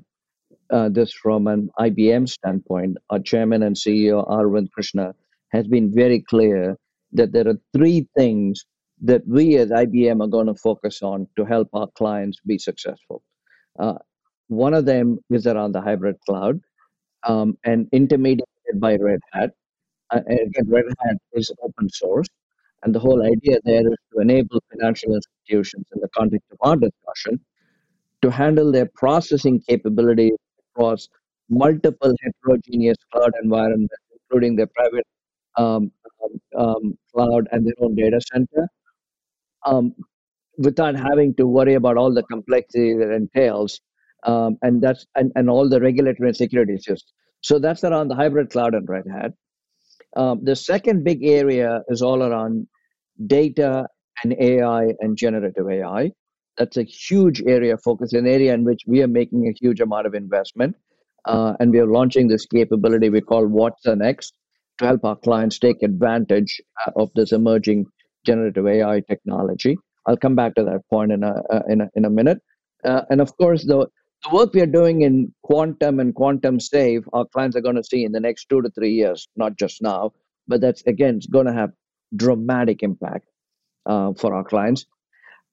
uh, 0.69 0.89
this 0.89 1.11
from 1.11 1.47
an 1.47 1.69
IBM 1.79 2.29
standpoint, 2.29 2.97
our 3.09 3.19
chairman 3.19 3.63
and 3.63 3.75
CEO 3.75 4.27
Arvind 4.29 4.71
Krishna 4.71 5.13
has 5.51 5.67
been 5.67 5.93
very 5.93 6.21
clear 6.21 6.77
that 7.13 7.31
there 7.31 7.47
are 7.47 7.59
three 7.75 8.07
things 8.17 8.65
that 9.01 9.21
we 9.27 9.57
as 9.57 9.69
IBM 9.69 10.23
are 10.23 10.27
going 10.27 10.47
to 10.47 10.55
focus 10.55 11.01
on 11.01 11.27
to 11.35 11.45
help 11.45 11.69
our 11.73 11.87
clients 11.95 12.39
be 12.45 12.57
successful. 12.57 13.21
Uh, 13.79 13.95
one 14.47 14.73
of 14.73 14.85
them 14.85 15.19
is 15.29 15.47
around 15.47 15.71
the 15.71 15.81
hybrid 15.81 16.17
cloud 16.25 16.59
um, 17.23 17.57
and 17.63 17.87
intermediated 17.91 18.75
by 18.75 18.95
Red 18.95 19.19
Hat. 19.31 19.51
Uh, 20.11 20.21
again, 20.27 20.67
Red 20.67 20.85
Hat 21.03 21.17
is 21.33 21.51
open 21.63 21.89
source, 21.89 22.27
and 22.83 22.93
the 22.93 22.99
whole 22.99 23.23
idea 23.23 23.57
there 23.63 23.81
is 23.81 23.97
to 24.13 24.19
enable 24.19 24.61
financial 24.71 25.15
institutions 25.15 25.85
in 25.93 26.01
the 26.01 26.09
context 26.09 26.47
of 26.51 26.57
our 26.61 26.75
discussion 26.75 27.39
to 28.21 28.29
handle 28.31 28.71
their 28.71 28.89
processing 28.95 29.61
capabilities 29.67 30.37
across 30.75 31.09
multiple 31.49 32.13
heterogeneous 32.23 32.97
cloud 33.11 33.31
environments, 33.43 33.93
including 34.13 34.55
their 34.55 34.67
private 34.67 35.05
um, 35.57 35.91
um, 36.23 36.41
um, 36.57 36.97
cloud 37.13 37.47
and 37.51 37.65
their 37.65 37.73
own 37.79 37.95
data 37.95 38.19
center, 38.31 38.67
um, 39.65 39.93
without 40.57 40.95
having 40.95 41.33
to 41.35 41.47
worry 41.47 41.73
about 41.73 41.97
all 41.97 42.13
the 42.13 42.23
complexity 42.23 42.93
that 42.95 43.11
entails, 43.11 43.81
um, 44.25 44.57
and 44.61 44.81
that's 44.81 45.05
and, 45.15 45.31
and 45.35 45.49
all 45.49 45.67
the 45.69 45.79
regulatory 45.79 46.29
and 46.29 46.37
security 46.37 46.75
issues. 46.75 47.03
So 47.41 47.59
that's 47.59 47.83
around 47.83 48.07
the 48.07 48.15
hybrid 48.15 48.51
cloud 48.51 48.73
and 48.73 48.87
Red 48.87 49.03
Hat. 49.11 49.31
Um, 50.15 50.41
the 50.43 50.55
second 50.55 51.03
big 51.03 51.23
area 51.23 51.81
is 51.89 52.01
all 52.01 52.23
around 52.23 52.67
data 53.27 53.85
and 54.23 54.35
AI 54.39 54.93
and 54.99 55.17
generative 55.17 55.69
AI. 55.69 56.11
That's 56.57 56.77
a 56.77 56.83
huge 56.83 57.41
area 57.47 57.73
of 57.73 57.81
focus, 57.83 58.13
an 58.13 58.27
area 58.27 58.53
in 58.53 58.63
which 58.63 58.83
we 58.87 59.01
are 59.01 59.07
making 59.07 59.47
a 59.47 59.53
huge 59.59 59.79
amount 59.81 60.05
of 60.05 60.13
investment. 60.13 60.75
Uh, 61.25 61.53
and 61.59 61.71
we 61.71 61.79
are 61.79 61.87
launching 61.87 62.27
this 62.27 62.45
capability 62.45 63.09
we 63.09 63.21
call 63.21 63.47
watsonx 63.47 64.31
to 64.77 64.85
help 64.85 65.05
our 65.05 65.15
clients 65.15 65.57
take 65.57 65.81
advantage 65.81 66.61
uh, 66.85 66.91
of 66.95 67.09
this 67.15 67.31
emerging 67.31 67.85
generative 68.25 68.67
AI 68.67 69.01
technology. 69.01 69.77
I'll 70.05 70.17
come 70.17 70.35
back 70.35 70.55
to 70.55 70.63
that 70.63 70.81
point 70.89 71.11
in 71.11 71.23
a, 71.23 71.41
uh, 71.49 71.61
in 71.69 71.81
a, 71.81 71.89
in 71.95 72.05
a 72.05 72.09
minute. 72.09 72.39
Uh, 72.83 73.01
and 73.09 73.21
of 73.21 73.35
course, 73.37 73.65
the, 73.65 73.87
the 74.23 74.35
work 74.35 74.53
we 74.53 74.61
are 74.61 74.65
doing 74.65 75.01
in 75.01 75.33
quantum 75.43 75.99
and 75.99 76.13
quantum 76.13 76.59
safe, 76.59 77.03
our 77.13 77.25
clients 77.25 77.55
are 77.55 77.61
going 77.61 77.75
to 77.75 77.83
see 77.83 78.03
in 78.03 78.11
the 78.11 78.19
next 78.19 78.47
two 78.49 78.61
to 78.61 78.69
three 78.71 78.91
years, 78.91 79.27
not 79.35 79.57
just 79.57 79.81
now, 79.81 80.11
but 80.47 80.61
that's 80.61 80.83
again, 80.85 81.19
going 81.31 81.45
to 81.45 81.53
have 81.53 81.71
dramatic 82.15 82.83
impact 82.83 83.27
uh, 83.85 84.13
for 84.13 84.33
our 84.33 84.43
clients. 84.43 84.85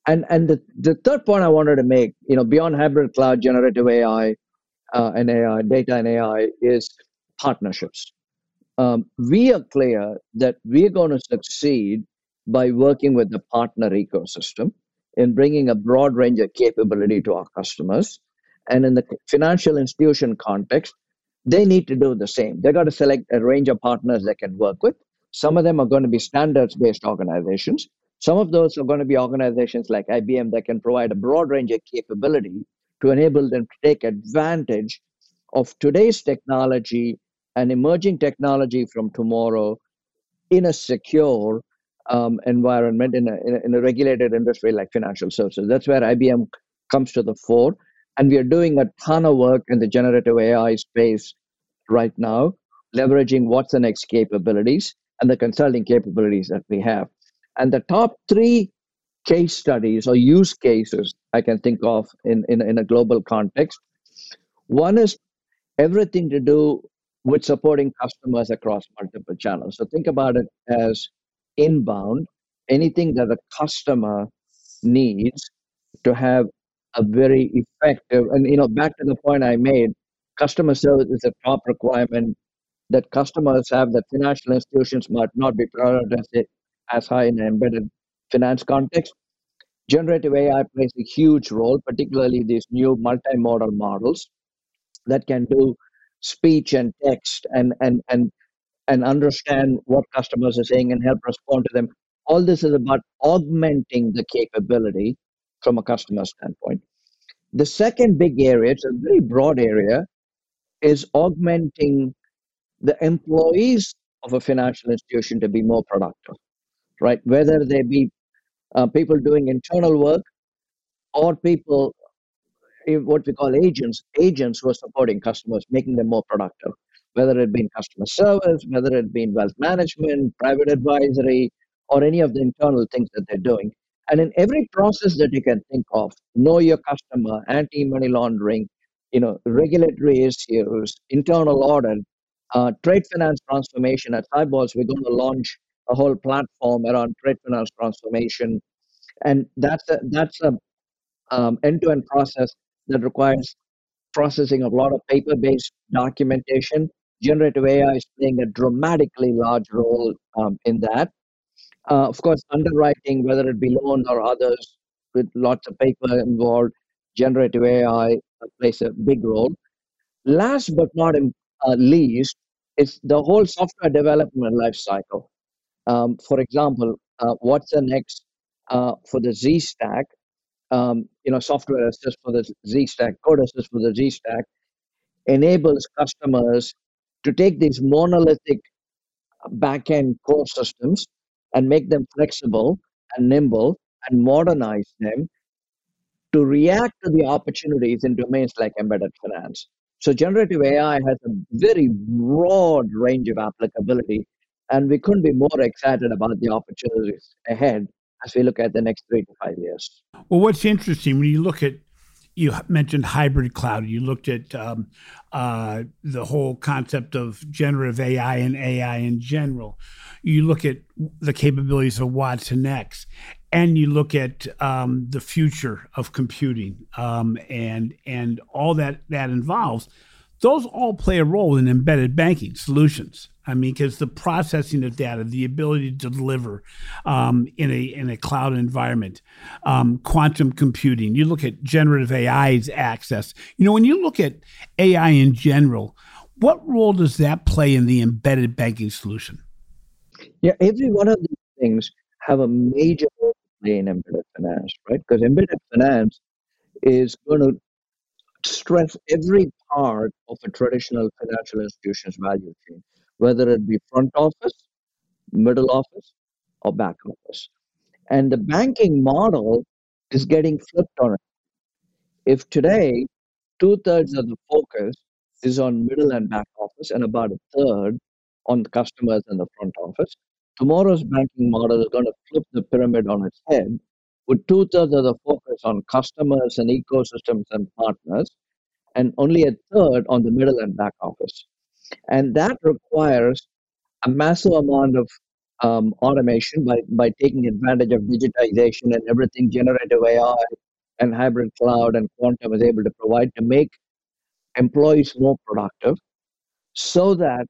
And 0.06 0.24
and 0.30 0.48
the, 0.48 0.60
the 0.78 0.94
third 1.04 1.26
point 1.26 1.44
I 1.44 1.48
wanted 1.48 1.76
to 1.76 1.82
make, 1.82 2.14
you 2.26 2.34
know, 2.34 2.44
beyond 2.44 2.74
hybrid 2.74 3.12
cloud, 3.14 3.42
generative 3.42 3.86
AI, 3.86 4.34
uh, 4.94 5.12
and 5.14 5.30
AI, 5.30 5.62
data 5.62 5.96
and 5.96 6.08
AI 6.08 6.48
is 6.62 6.90
partnerships. 7.40 8.12
Um, 8.78 9.04
we 9.18 9.52
are 9.52 9.62
clear 9.72 10.16
that 10.34 10.56
we're 10.64 10.90
going 10.90 11.10
to 11.10 11.20
succeed 11.20 12.04
by 12.46 12.70
working 12.70 13.14
with 13.14 13.30
the 13.30 13.38
partner 13.38 13.90
ecosystem 13.90 14.72
in 15.16 15.34
bringing 15.34 15.68
a 15.68 15.74
broad 15.74 16.14
range 16.14 16.40
of 16.40 16.52
capability 16.54 17.20
to 17.22 17.34
our 17.34 17.46
customers. 17.56 18.20
And 18.68 18.84
in 18.84 18.94
the 18.94 19.04
financial 19.28 19.76
institution 19.76 20.36
context, 20.36 20.94
they 21.44 21.64
need 21.64 21.88
to 21.88 21.96
do 21.96 22.14
the 22.14 22.28
same. 22.28 22.60
They've 22.60 22.74
got 22.74 22.84
to 22.84 22.90
select 22.90 23.24
a 23.32 23.40
range 23.40 23.68
of 23.68 23.80
partners 23.80 24.24
they 24.24 24.34
can 24.34 24.56
work 24.58 24.82
with 24.82 24.94
Some 25.32 25.56
of 25.56 25.64
them 25.64 25.80
are 25.80 25.86
going 25.86 26.02
to 26.02 26.08
be 26.08 26.18
standards 26.18 26.74
based 26.74 27.04
organizations. 27.04 27.88
Some 28.18 28.38
of 28.38 28.52
those 28.52 28.76
are 28.76 28.84
going 28.84 28.98
to 28.98 29.04
be 29.04 29.16
organizations 29.16 29.88
like 29.88 30.06
IBM 30.08 30.50
that 30.52 30.64
can 30.66 30.80
provide 30.80 31.12
a 31.12 31.14
broad 31.14 31.50
range 31.50 31.70
of 31.70 31.80
capability 31.84 32.66
to 33.02 33.10
enable 33.10 33.48
them 33.48 33.66
to 33.66 33.88
take 33.88 34.04
advantage 34.04 35.00
of 35.54 35.76
today's 35.78 36.22
technology 36.22 37.18
and 37.56 37.72
emerging 37.72 38.18
technology 38.18 38.86
from 38.86 39.10
tomorrow 39.10 39.78
in 40.50 40.66
a 40.66 40.72
secure 40.72 41.62
um, 42.10 42.40
environment 42.46 43.14
in 43.14 43.28
a, 43.28 43.36
in 43.46 43.54
a, 43.56 43.66
in 43.66 43.74
a 43.74 43.80
regulated 43.80 44.34
industry 44.34 44.72
like 44.72 44.92
financial 44.92 45.30
services. 45.30 45.68
That's 45.68 45.88
where 45.88 46.00
IBM 46.00 46.48
comes 46.90 47.12
to 47.12 47.22
the 47.22 47.34
fore. 47.46 47.76
And 48.18 48.28
we 48.28 48.36
are 48.36 48.44
doing 48.44 48.78
a 48.78 48.86
ton 49.00 49.24
of 49.24 49.36
work 49.36 49.62
in 49.68 49.78
the 49.78 49.86
generative 49.86 50.38
AI 50.38 50.74
space 50.76 51.34
right 51.88 52.12
now, 52.18 52.54
leveraging 52.94 53.44
watsonx 53.44 54.06
capabilities 54.08 54.94
and 55.20 55.30
the 55.30 55.36
consulting 55.36 55.84
capabilities 55.84 56.48
that 56.48 56.64
we 56.68 56.80
have. 56.80 57.08
And 57.58 57.72
the 57.72 57.80
top 57.88 58.16
three 58.28 58.70
case 59.26 59.54
studies 59.56 60.06
or 60.06 60.16
use 60.16 60.54
cases 60.54 61.14
I 61.32 61.42
can 61.42 61.58
think 61.58 61.80
of 61.84 62.08
in, 62.24 62.44
in, 62.48 62.60
in 62.62 62.78
a 62.78 62.84
global 62.84 63.22
context. 63.22 63.78
One 64.66 64.98
is 64.98 65.16
everything 65.78 66.30
to 66.30 66.40
do 66.40 66.82
with 67.24 67.44
supporting 67.44 67.92
customers 68.00 68.50
across 68.50 68.84
multiple 69.00 69.36
channels. 69.36 69.76
So 69.76 69.84
think 69.84 70.06
about 70.06 70.36
it 70.36 70.46
as 70.68 71.08
inbound, 71.56 72.26
anything 72.68 73.14
that 73.14 73.30
a 73.30 73.36
customer 73.58 74.26
needs 74.82 75.50
to 76.04 76.14
have 76.14 76.46
a 76.96 77.02
very 77.04 77.50
effective, 77.54 78.26
and 78.32 78.46
you 78.46 78.56
know, 78.56 78.68
back 78.68 78.96
to 78.98 79.04
the 79.04 79.16
point 79.16 79.44
I 79.44 79.56
made, 79.56 79.90
customer 80.38 80.74
service 80.74 81.08
is 81.10 81.24
a 81.24 81.32
top 81.44 81.60
requirement 81.66 82.36
that 82.90 83.10
customers 83.10 83.68
have 83.70 83.92
that 83.92 84.04
financial 84.12 84.52
institutions 84.52 85.08
might 85.10 85.30
not 85.34 85.56
be 85.56 85.66
prioritized 85.76 86.44
as 86.92 87.06
high 87.06 87.24
in 87.26 87.40
an 87.40 87.46
embedded 87.46 87.88
finance 88.32 88.62
context. 88.64 89.12
Generative 89.90 90.34
AI 90.34 90.64
plays 90.74 90.92
a 90.98 91.02
huge 91.02 91.50
role, 91.50 91.80
particularly 91.86 92.42
these 92.44 92.66
new 92.70 92.96
multimodal 92.96 93.72
models 93.72 94.28
that 95.06 95.26
can 95.26 95.46
do 95.46 95.74
speech 96.20 96.74
and 96.74 96.92
text 97.04 97.46
and 97.50 97.74
and 97.80 98.02
and 98.08 98.30
and 98.90 99.04
understand 99.04 99.78
what 99.86 100.04
customers 100.14 100.58
are 100.58 100.64
saying 100.64 100.92
and 100.92 101.02
help 101.04 101.20
respond 101.24 101.64
to 101.64 101.74
them. 101.74 101.88
All 102.26 102.44
this 102.44 102.64
is 102.64 102.74
about 102.74 103.00
augmenting 103.22 104.12
the 104.12 104.24
capability 104.32 105.16
from 105.62 105.78
a 105.78 105.82
customer 105.82 106.24
standpoint. 106.24 106.82
The 107.52 107.66
second 107.66 108.18
big 108.18 108.40
area, 108.40 108.72
it's 108.72 108.84
a 108.84 108.90
very 108.94 109.20
broad 109.20 109.60
area, 109.60 110.06
is 110.82 111.06
augmenting 111.14 112.14
the 112.80 112.96
employees 113.04 113.94
of 114.24 114.32
a 114.32 114.40
financial 114.40 114.90
institution 114.90 115.40
to 115.40 115.48
be 115.48 115.62
more 115.62 115.84
productive, 115.86 116.36
right? 117.00 117.20
Whether 117.24 117.64
they 117.64 117.82
be 117.82 118.10
uh, 118.74 118.88
people 118.88 119.18
doing 119.18 119.48
internal 119.48 119.98
work 120.02 120.22
or 121.14 121.36
people 121.36 121.94
what 122.86 123.26
we 123.26 123.32
call 123.32 123.54
agents, 123.54 124.02
agents 124.18 124.60
who 124.60 124.70
are 124.70 124.74
supporting 124.74 125.20
customers, 125.20 125.64
making 125.70 125.96
them 125.96 126.08
more 126.08 126.24
productive, 126.28 126.72
whether 127.14 127.38
it 127.40 127.52
be 127.52 127.60
in 127.60 127.68
customer 127.76 128.06
service, 128.06 128.64
whether 128.68 128.96
it 128.96 129.12
be 129.12 129.24
in 129.24 129.34
wealth 129.34 129.52
management, 129.58 130.36
private 130.38 130.70
advisory, 130.70 131.50
or 131.88 132.04
any 132.04 132.20
of 132.20 132.34
the 132.34 132.40
internal 132.40 132.86
things 132.92 133.08
that 133.14 133.24
they're 133.28 133.38
doing. 133.38 133.72
And 134.10 134.20
in 134.20 134.32
every 134.36 134.68
process 134.72 135.16
that 135.18 135.30
you 135.32 135.42
can 135.42 135.60
think 135.70 135.86
of, 135.92 136.12
know 136.34 136.58
your 136.58 136.78
customer, 136.78 137.42
anti-money 137.48 138.08
laundering, 138.08 138.68
you 139.12 139.20
know, 139.20 139.38
regulatory 139.44 140.24
issues, 140.24 140.94
internal 141.10 141.64
audit, 141.64 141.98
uh, 142.54 142.72
trade 142.82 143.02
finance 143.12 143.40
transformation. 143.48 144.14
At 144.14 144.24
Sibos, 144.34 144.74
we're 144.74 144.84
going 144.84 145.04
to 145.04 145.10
launch 145.10 145.58
a 145.88 145.94
whole 145.94 146.16
platform 146.16 146.86
around 146.86 147.14
trade 147.22 147.36
finance 147.44 147.70
transformation, 147.78 148.60
and 149.24 149.46
that's 149.56 149.88
a 149.88 150.00
that's 150.10 150.40
a 150.42 150.52
um, 151.30 151.58
end-to-end 151.62 152.06
process 152.06 152.50
that 152.88 153.02
requires 153.02 153.54
processing 154.12 154.62
a 154.62 154.68
lot 154.68 154.92
of 154.92 155.00
paper-based 155.08 155.72
documentation. 155.92 156.90
Generative 157.22 157.66
AI 157.66 157.92
is 157.94 158.06
playing 158.18 158.40
a 158.42 158.46
dramatically 158.46 159.32
large 159.32 159.66
role 159.72 160.14
um, 160.36 160.58
in 160.64 160.80
that. 160.80 161.10
Uh, 161.90 162.08
of 162.08 162.20
course, 162.22 162.42
underwriting, 162.50 163.24
whether 163.24 163.48
it 163.50 163.60
be 163.60 163.76
loans 163.82 164.06
or 164.08 164.22
others, 164.22 164.78
with 165.14 165.28
lots 165.34 165.66
of 165.68 165.78
paper 165.78 166.18
involved, 166.20 166.72
generative 167.16 167.64
AI 167.64 168.18
plays 168.60 168.82
a 168.82 168.90
big 168.92 169.24
role. 169.24 169.52
Last 170.24 170.76
but 170.76 170.88
not 170.94 171.14
uh, 171.16 171.74
least, 171.78 172.36
is 172.76 173.00
the 173.04 173.22
whole 173.22 173.46
software 173.46 173.90
development 173.90 174.56
life 174.56 174.76
cycle. 174.76 175.30
Um, 175.86 176.18
for 176.28 176.40
example, 176.40 176.96
uh, 177.20 177.34
watsonx 177.44 178.22
uh, 178.70 178.94
for 179.10 179.20
the 179.20 179.32
Z 179.34 179.60
stack 179.60 180.06
um, 180.72 181.08
you 181.24 181.32
know, 181.32 181.40
software 181.40 181.88
assist 181.88 182.18
for 182.24 182.32
the 182.32 182.44
Z 182.66 182.86
stack, 182.88 183.14
code 183.26 183.40
assist 183.40 183.70
for 183.70 183.80
the 183.80 183.94
Z 183.94 184.10
stack, 184.10 184.44
enables 185.26 185.88
customers 185.98 186.74
to 187.24 187.32
take 187.32 187.60
these 187.60 187.80
monolithic 187.80 188.60
backend 189.58 190.16
core 190.26 190.46
systems 190.46 191.06
and 191.54 191.68
make 191.68 191.88
them 191.90 192.06
flexible 192.14 192.78
and 193.16 193.28
nimble 193.28 193.78
and 194.08 194.22
modernize 194.22 194.92
them 195.00 195.28
to 196.32 196.44
react 196.44 196.94
to 197.04 197.10
the 197.10 197.24
opportunities 197.24 198.04
in 198.04 198.14
domains 198.14 198.52
like 198.58 198.72
embedded 198.78 199.10
finance. 199.20 199.68
So 199.98 200.12
generative 200.12 200.62
AI 200.62 200.94
has 200.94 201.18
a 201.26 201.30
very 201.52 201.88
broad 201.92 202.86
range 202.94 203.28
of 203.28 203.36
applicability, 203.38 204.26
and 204.70 204.88
we 204.88 204.98
couldn't 204.98 205.22
be 205.22 205.32
more 205.32 205.60
excited 205.60 206.10
about 206.12 206.38
the 206.40 206.50
opportunities 206.50 207.34
ahead 207.48 207.86
as 208.24 208.34
we 208.34 208.42
look 208.42 208.58
at 208.58 208.72
the 208.72 208.80
next 208.80 209.04
three 209.10 209.22
to 209.22 209.32
five 209.42 209.58
years. 209.58 210.02
Well, 210.28 210.40
what's 210.40 210.64
interesting 210.64 211.18
when 211.18 211.28
you 211.28 211.42
look 211.42 211.62
at 211.62 211.74
you 212.34 212.52
mentioned 212.68 213.04
hybrid 213.06 213.54
cloud. 213.54 213.86
You 213.86 214.00
looked 214.00 214.28
at 214.28 214.54
um, 214.54 214.88
uh, 215.32 215.84
the 216.02 216.24
whole 216.24 216.56
concept 216.56 217.14
of 217.14 217.44
generative 217.50 218.00
AI 218.00 218.36
and 218.36 218.56
AI 218.56 218.98
in 218.98 219.20
general. 219.20 219.78
You 220.22 220.46
look 220.46 220.64
at 220.64 220.78
the 221.20 221.32
capabilities 221.32 221.98
of 221.98 222.08
watsonx, 222.08 223.06
and 223.52 223.76
you 223.76 223.88
look 223.88 224.14
at 224.14 224.46
um, 224.62 225.06
the 225.08 225.20
future 225.20 225.88
of 225.96 226.12
computing 226.12 226.86
um, 226.96 227.38
and 227.48 227.94
and 228.06 228.40
all 228.52 228.74
that 228.74 229.00
that 229.08 229.30
involves. 229.30 229.88
Those 230.40 230.64
all 230.64 230.94
play 230.94 231.18
a 231.18 231.24
role 231.24 231.56
in 231.58 231.68
embedded 231.68 232.16
banking 232.16 232.54
solutions. 232.54 233.28
I 233.50 233.54
mean, 233.54 233.72
because 233.72 233.98
the 233.98 234.06
processing 234.06 234.84
of 234.84 234.96
data, 234.96 235.24
the 235.24 235.44
ability 235.44 235.92
to 235.92 236.10
deliver 236.10 236.62
um, 237.04 237.46
in 237.56 237.70
a 237.70 237.82
in 237.82 238.08
a 238.08 238.16
cloud 238.16 238.54
environment, 238.54 239.22
um, 239.64 239.98
quantum 239.98 240.52
computing. 240.52 241.14
You 241.14 241.24
look 241.24 241.44
at 241.44 241.62
generative 241.62 242.12
AI's 242.12 242.68
access. 242.68 243.34
You 243.56 243.64
know, 243.64 243.72
when 243.72 243.84
you 243.84 244.02
look 244.02 244.20
at 244.20 244.36
AI 244.78 245.10
in 245.10 245.34
general, 245.34 245.96
what 246.36 246.66
role 246.66 246.92
does 246.92 247.16
that 247.18 247.44
play 247.44 247.74
in 247.74 247.86
the 247.86 248.00
embedded 248.00 248.56
banking 248.56 248.90
solution? 248.90 249.42
Yeah, 250.40 250.52
every 250.60 250.90
one 250.90 251.08
of 251.08 251.18
these 251.18 251.38
things 251.58 251.90
have 252.20 252.40
a 252.40 252.48
major 252.48 253.06
role 253.20 253.32
to 253.32 253.64
play 253.64 253.78
in 253.78 253.88
embedded 253.88 254.24
finance, 254.36 254.72
right? 254.88 255.00
Because 255.06 255.22
embedded 255.22 255.58
finance 255.72 256.20
is 256.82 257.16
going 257.28 257.40
to 257.40 257.60
stress 258.44 258.96
every 259.10 259.52
part 259.70 260.12
of 260.28 260.38
a 260.44 260.50
traditional 260.50 261.10
financial 261.20 261.60
institution's 261.60 262.16
value 262.18 262.54
chain 262.66 262.82
whether 263.20 263.48
it 263.50 263.66
be 263.68 263.78
front 263.92 264.10
office, 264.14 264.56
middle 265.32 265.70
office, 265.70 266.12
or 266.62 266.72
back 266.72 266.96
office. 267.06 267.50
And 268.10 268.32
the 268.32 268.38
banking 268.38 269.02
model 269.02 269.64
is 270.10 270.24
getting 270.24 270.58
flipped 270.58 270.98
on 271.00 271.12
it. 271.14 271.20
If 272.24 272.48
today 272.48 273.06
two 273.58 273.76
thirds 273.84 274.14
of 274.16 274.26
the 274.26 274.36
focus 274.50 274.94
is 275.42 275.58
on 275.58 275.86
middle 275.86 276.12
and 276.12 276.30
back 276.30 276.48
office 276.58 276.90
and 276.90 277.04
about 277.04 277.30
a 277.32 277.38
third 277.54 277.98
on 278.46 278.62
the 278.62 278.70
customers 278.70 279.22
and 279.28 279.38
the 279.38 279.46
front 279.58 279.74
office, 279.82 280.14
tomorrow's 280.58 281.04
banking 281.04 281.50
model 281.50 281.80
is 281.82 281.88
going 281.92 282.06
to 282.06 282.12
flip 282.30 282.44
the 282.52 282.62
pyramid 282.62 283.06
on 283.06 283.26
its 283.26 283.42
head 283.50 283.78
with 284.28 284.46
two 284.46 284.66
thirds 284.72 284.94
of 284.94 285.04
the 285.04 285.14
focus 285.26 285.60
on 285.64 285.82
customers 285.90 286.58
and 286.58 286.70
ecosystems 286.70 287.44
and 287.50 287.68
partners, 287.76 288.30
and 288.94 289.12
only 289.18 289.42
a 289.44 289.52
third 289.72 290.06
on 290.08 290.22
the 290.22 290.30
middle 290.30 290.58
and 290.60 290.74
back 290.76 290.94
office. 291.02 291.46
And 292.08 292.34
that 292.34 292.56
requires 292.62 293.46
a 294.04 294.08
massive 294.08 294.52
amount 294.52 294.96
of 294.96 295.08
um, 295.62 295.94
automation 296.02 296.64
by, 296.64 296.80
by 296.88 297.10
taking 297.20 297.46
advantage 297.46 297.92
of 297.92 298.02
digitization 298.02 298.94
and 298.94 299.02
everything 299.08 299.50
generative 299.50 299.98
AI 300.06 300.34
and 301.00 301.14
hybrid 301.14 301.50
cloud 301.60 301.96
and 301.96 302.08
quantum 302.18 302.54
is 302.54 302.62
able 302.62 302.82
to 302.84 302.90
provide 302.98 303.30
to 303.36 303.42
make 303.42 303.70
employees 304.56 305.14
more 305.18 305.36
productive 305.46 305.96
so 306.72 307.14
that 307.14 307.46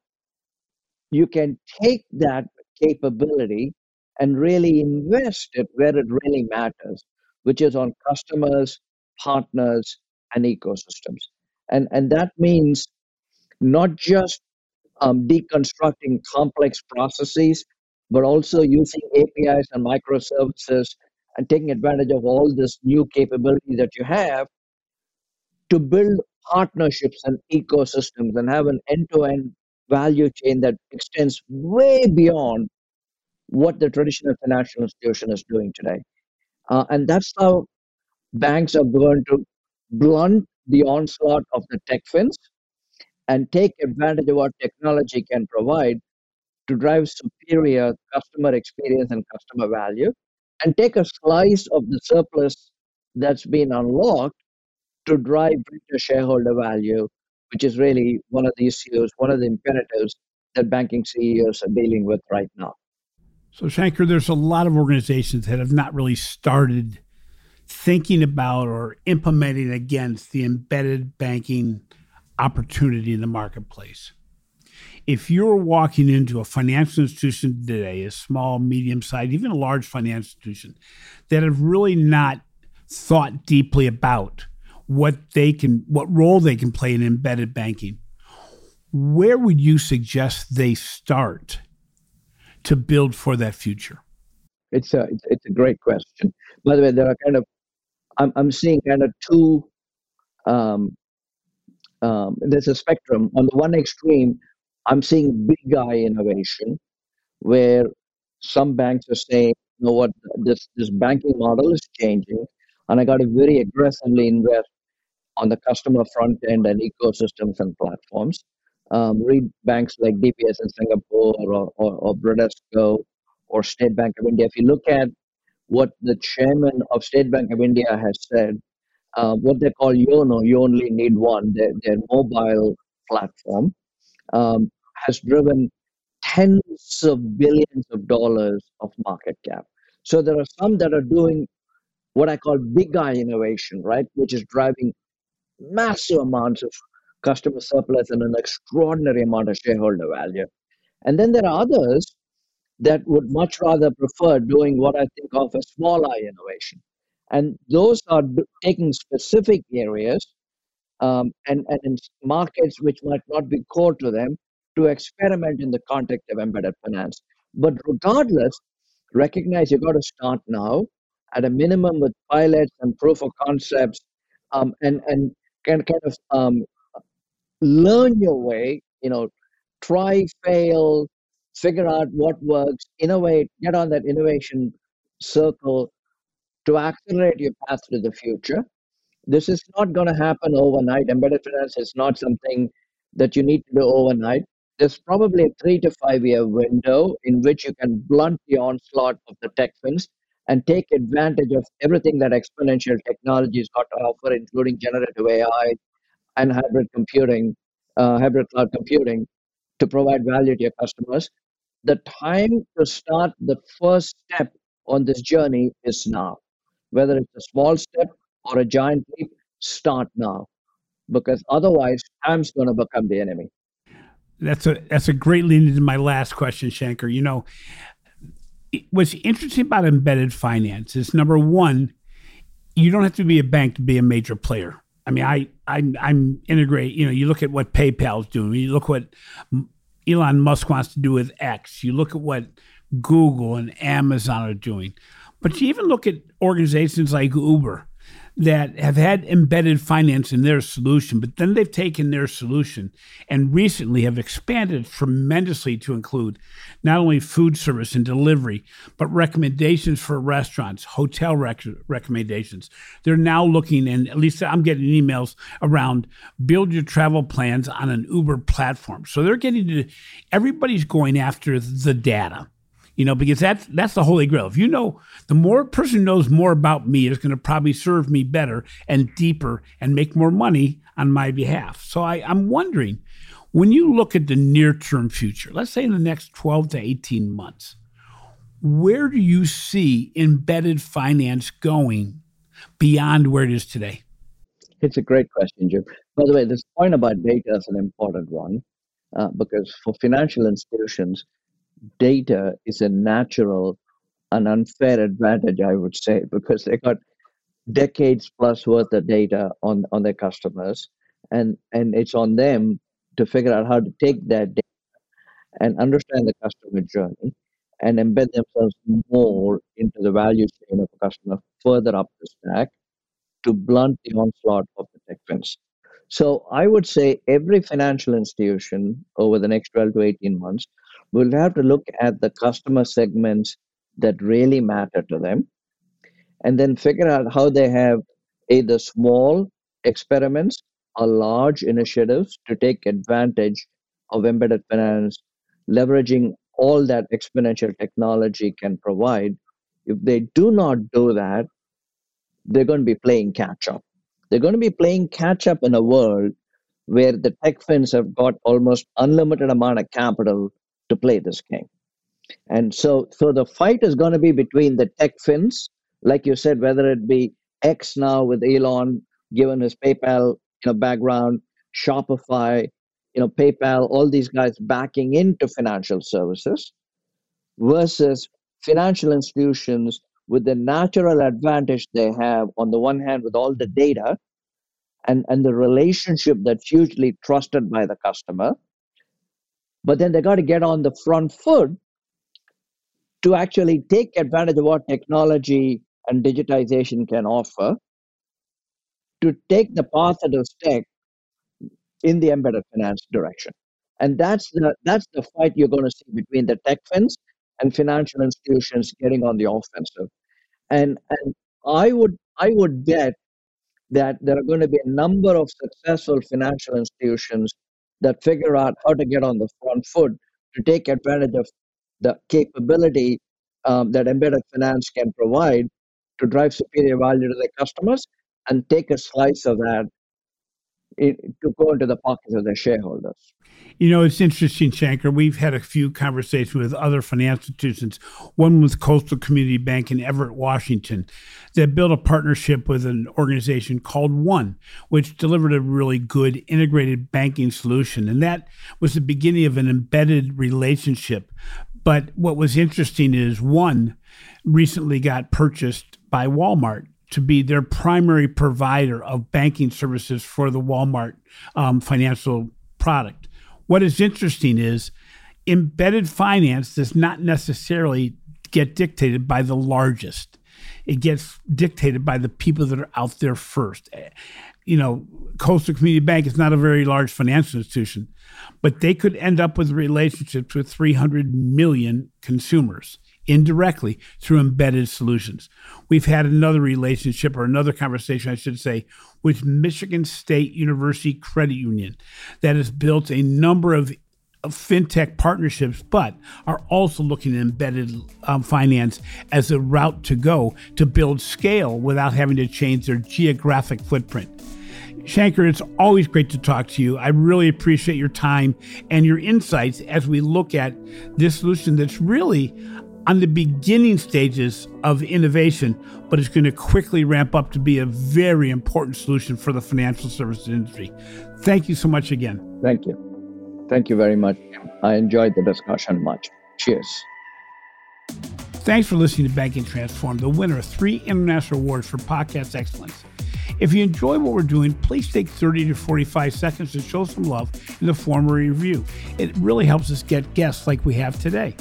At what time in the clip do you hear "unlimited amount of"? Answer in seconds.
358.96-359.90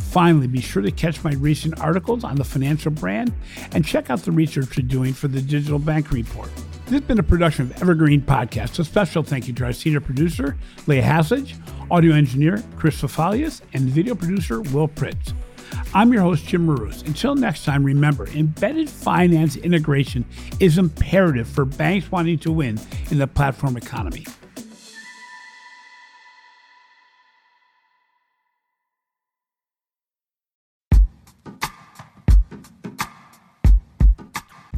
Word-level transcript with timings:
Finally, 0.00 0.46
be 0.46 0.60
sure 0.60 0.82
to 0.82 0.90
catch 0.90 1.22
my 1.22 1.32
recent 1.34 1.78
articles 1.80 2.24
on 2.24 2.36
the 2.36 2.44
financial 2.44 2.90
brand 2.90 3.32
and 3.72 3.84
check 3.84 4.10
out 4.10 4.20
the 4.20 4.32
research 4.32 4.76
we're 4.76 4.86
doing 4.86 5.12
for 5.12 5.28
the 5.28 5.40
Digital 5.40 5.78
Bank 5.78 6.10
Report. 6.10 6.50
This 6.84 6.92
has 6.92 7.00
been 7.02 7.18
a 7.18 7.22
production 7.22 7.66
of 7.66 7.82
Evergreen 7.82 8.22
Podcast. 8.22 8.78
A 8.78 8.84
special 8.84 9.22
thank 9.22 9.46
you 9.46 9.54
to 9.54 9.64
our 9.66 9.72
senior 9.72 10.00
producer, 10.00 10.56
Leah 10.86 11.02
Haslage, 11.02 11.54
audio 11.90 12.14
engineer, 12.14 12.62
Chris 12.76 13.00
Fafalios, 13.00 13.60
and 13.74 13.84
video 13.84 14.14
producer, 14.14 14.62
Will 14.62 14.88
Pritz. 14.88 15.34
I'm 15.94 16.12
your 16.12 16.22
host, 16.22 16.46
Jim 16.46 16.66
Marous. 16.66 17.02
Until 17.02 17.34
next 17.34 17.64
time, 17.64 17.84
remember 17.84 18.26
embedded 18.28 18.88
finance 18.88 19.56
integration 19.56 20.24
is 20.60 20.78
imperative 20.78 21.46
for 21.46 21.64
banks 21.64 22.10
wanting 22.10 22.38
to 22.38 22.52
win 22.52 22.80
in 23.10 23.18
the 23.18 23.26
platform 23.26 23.76
economy. 23.76 24.24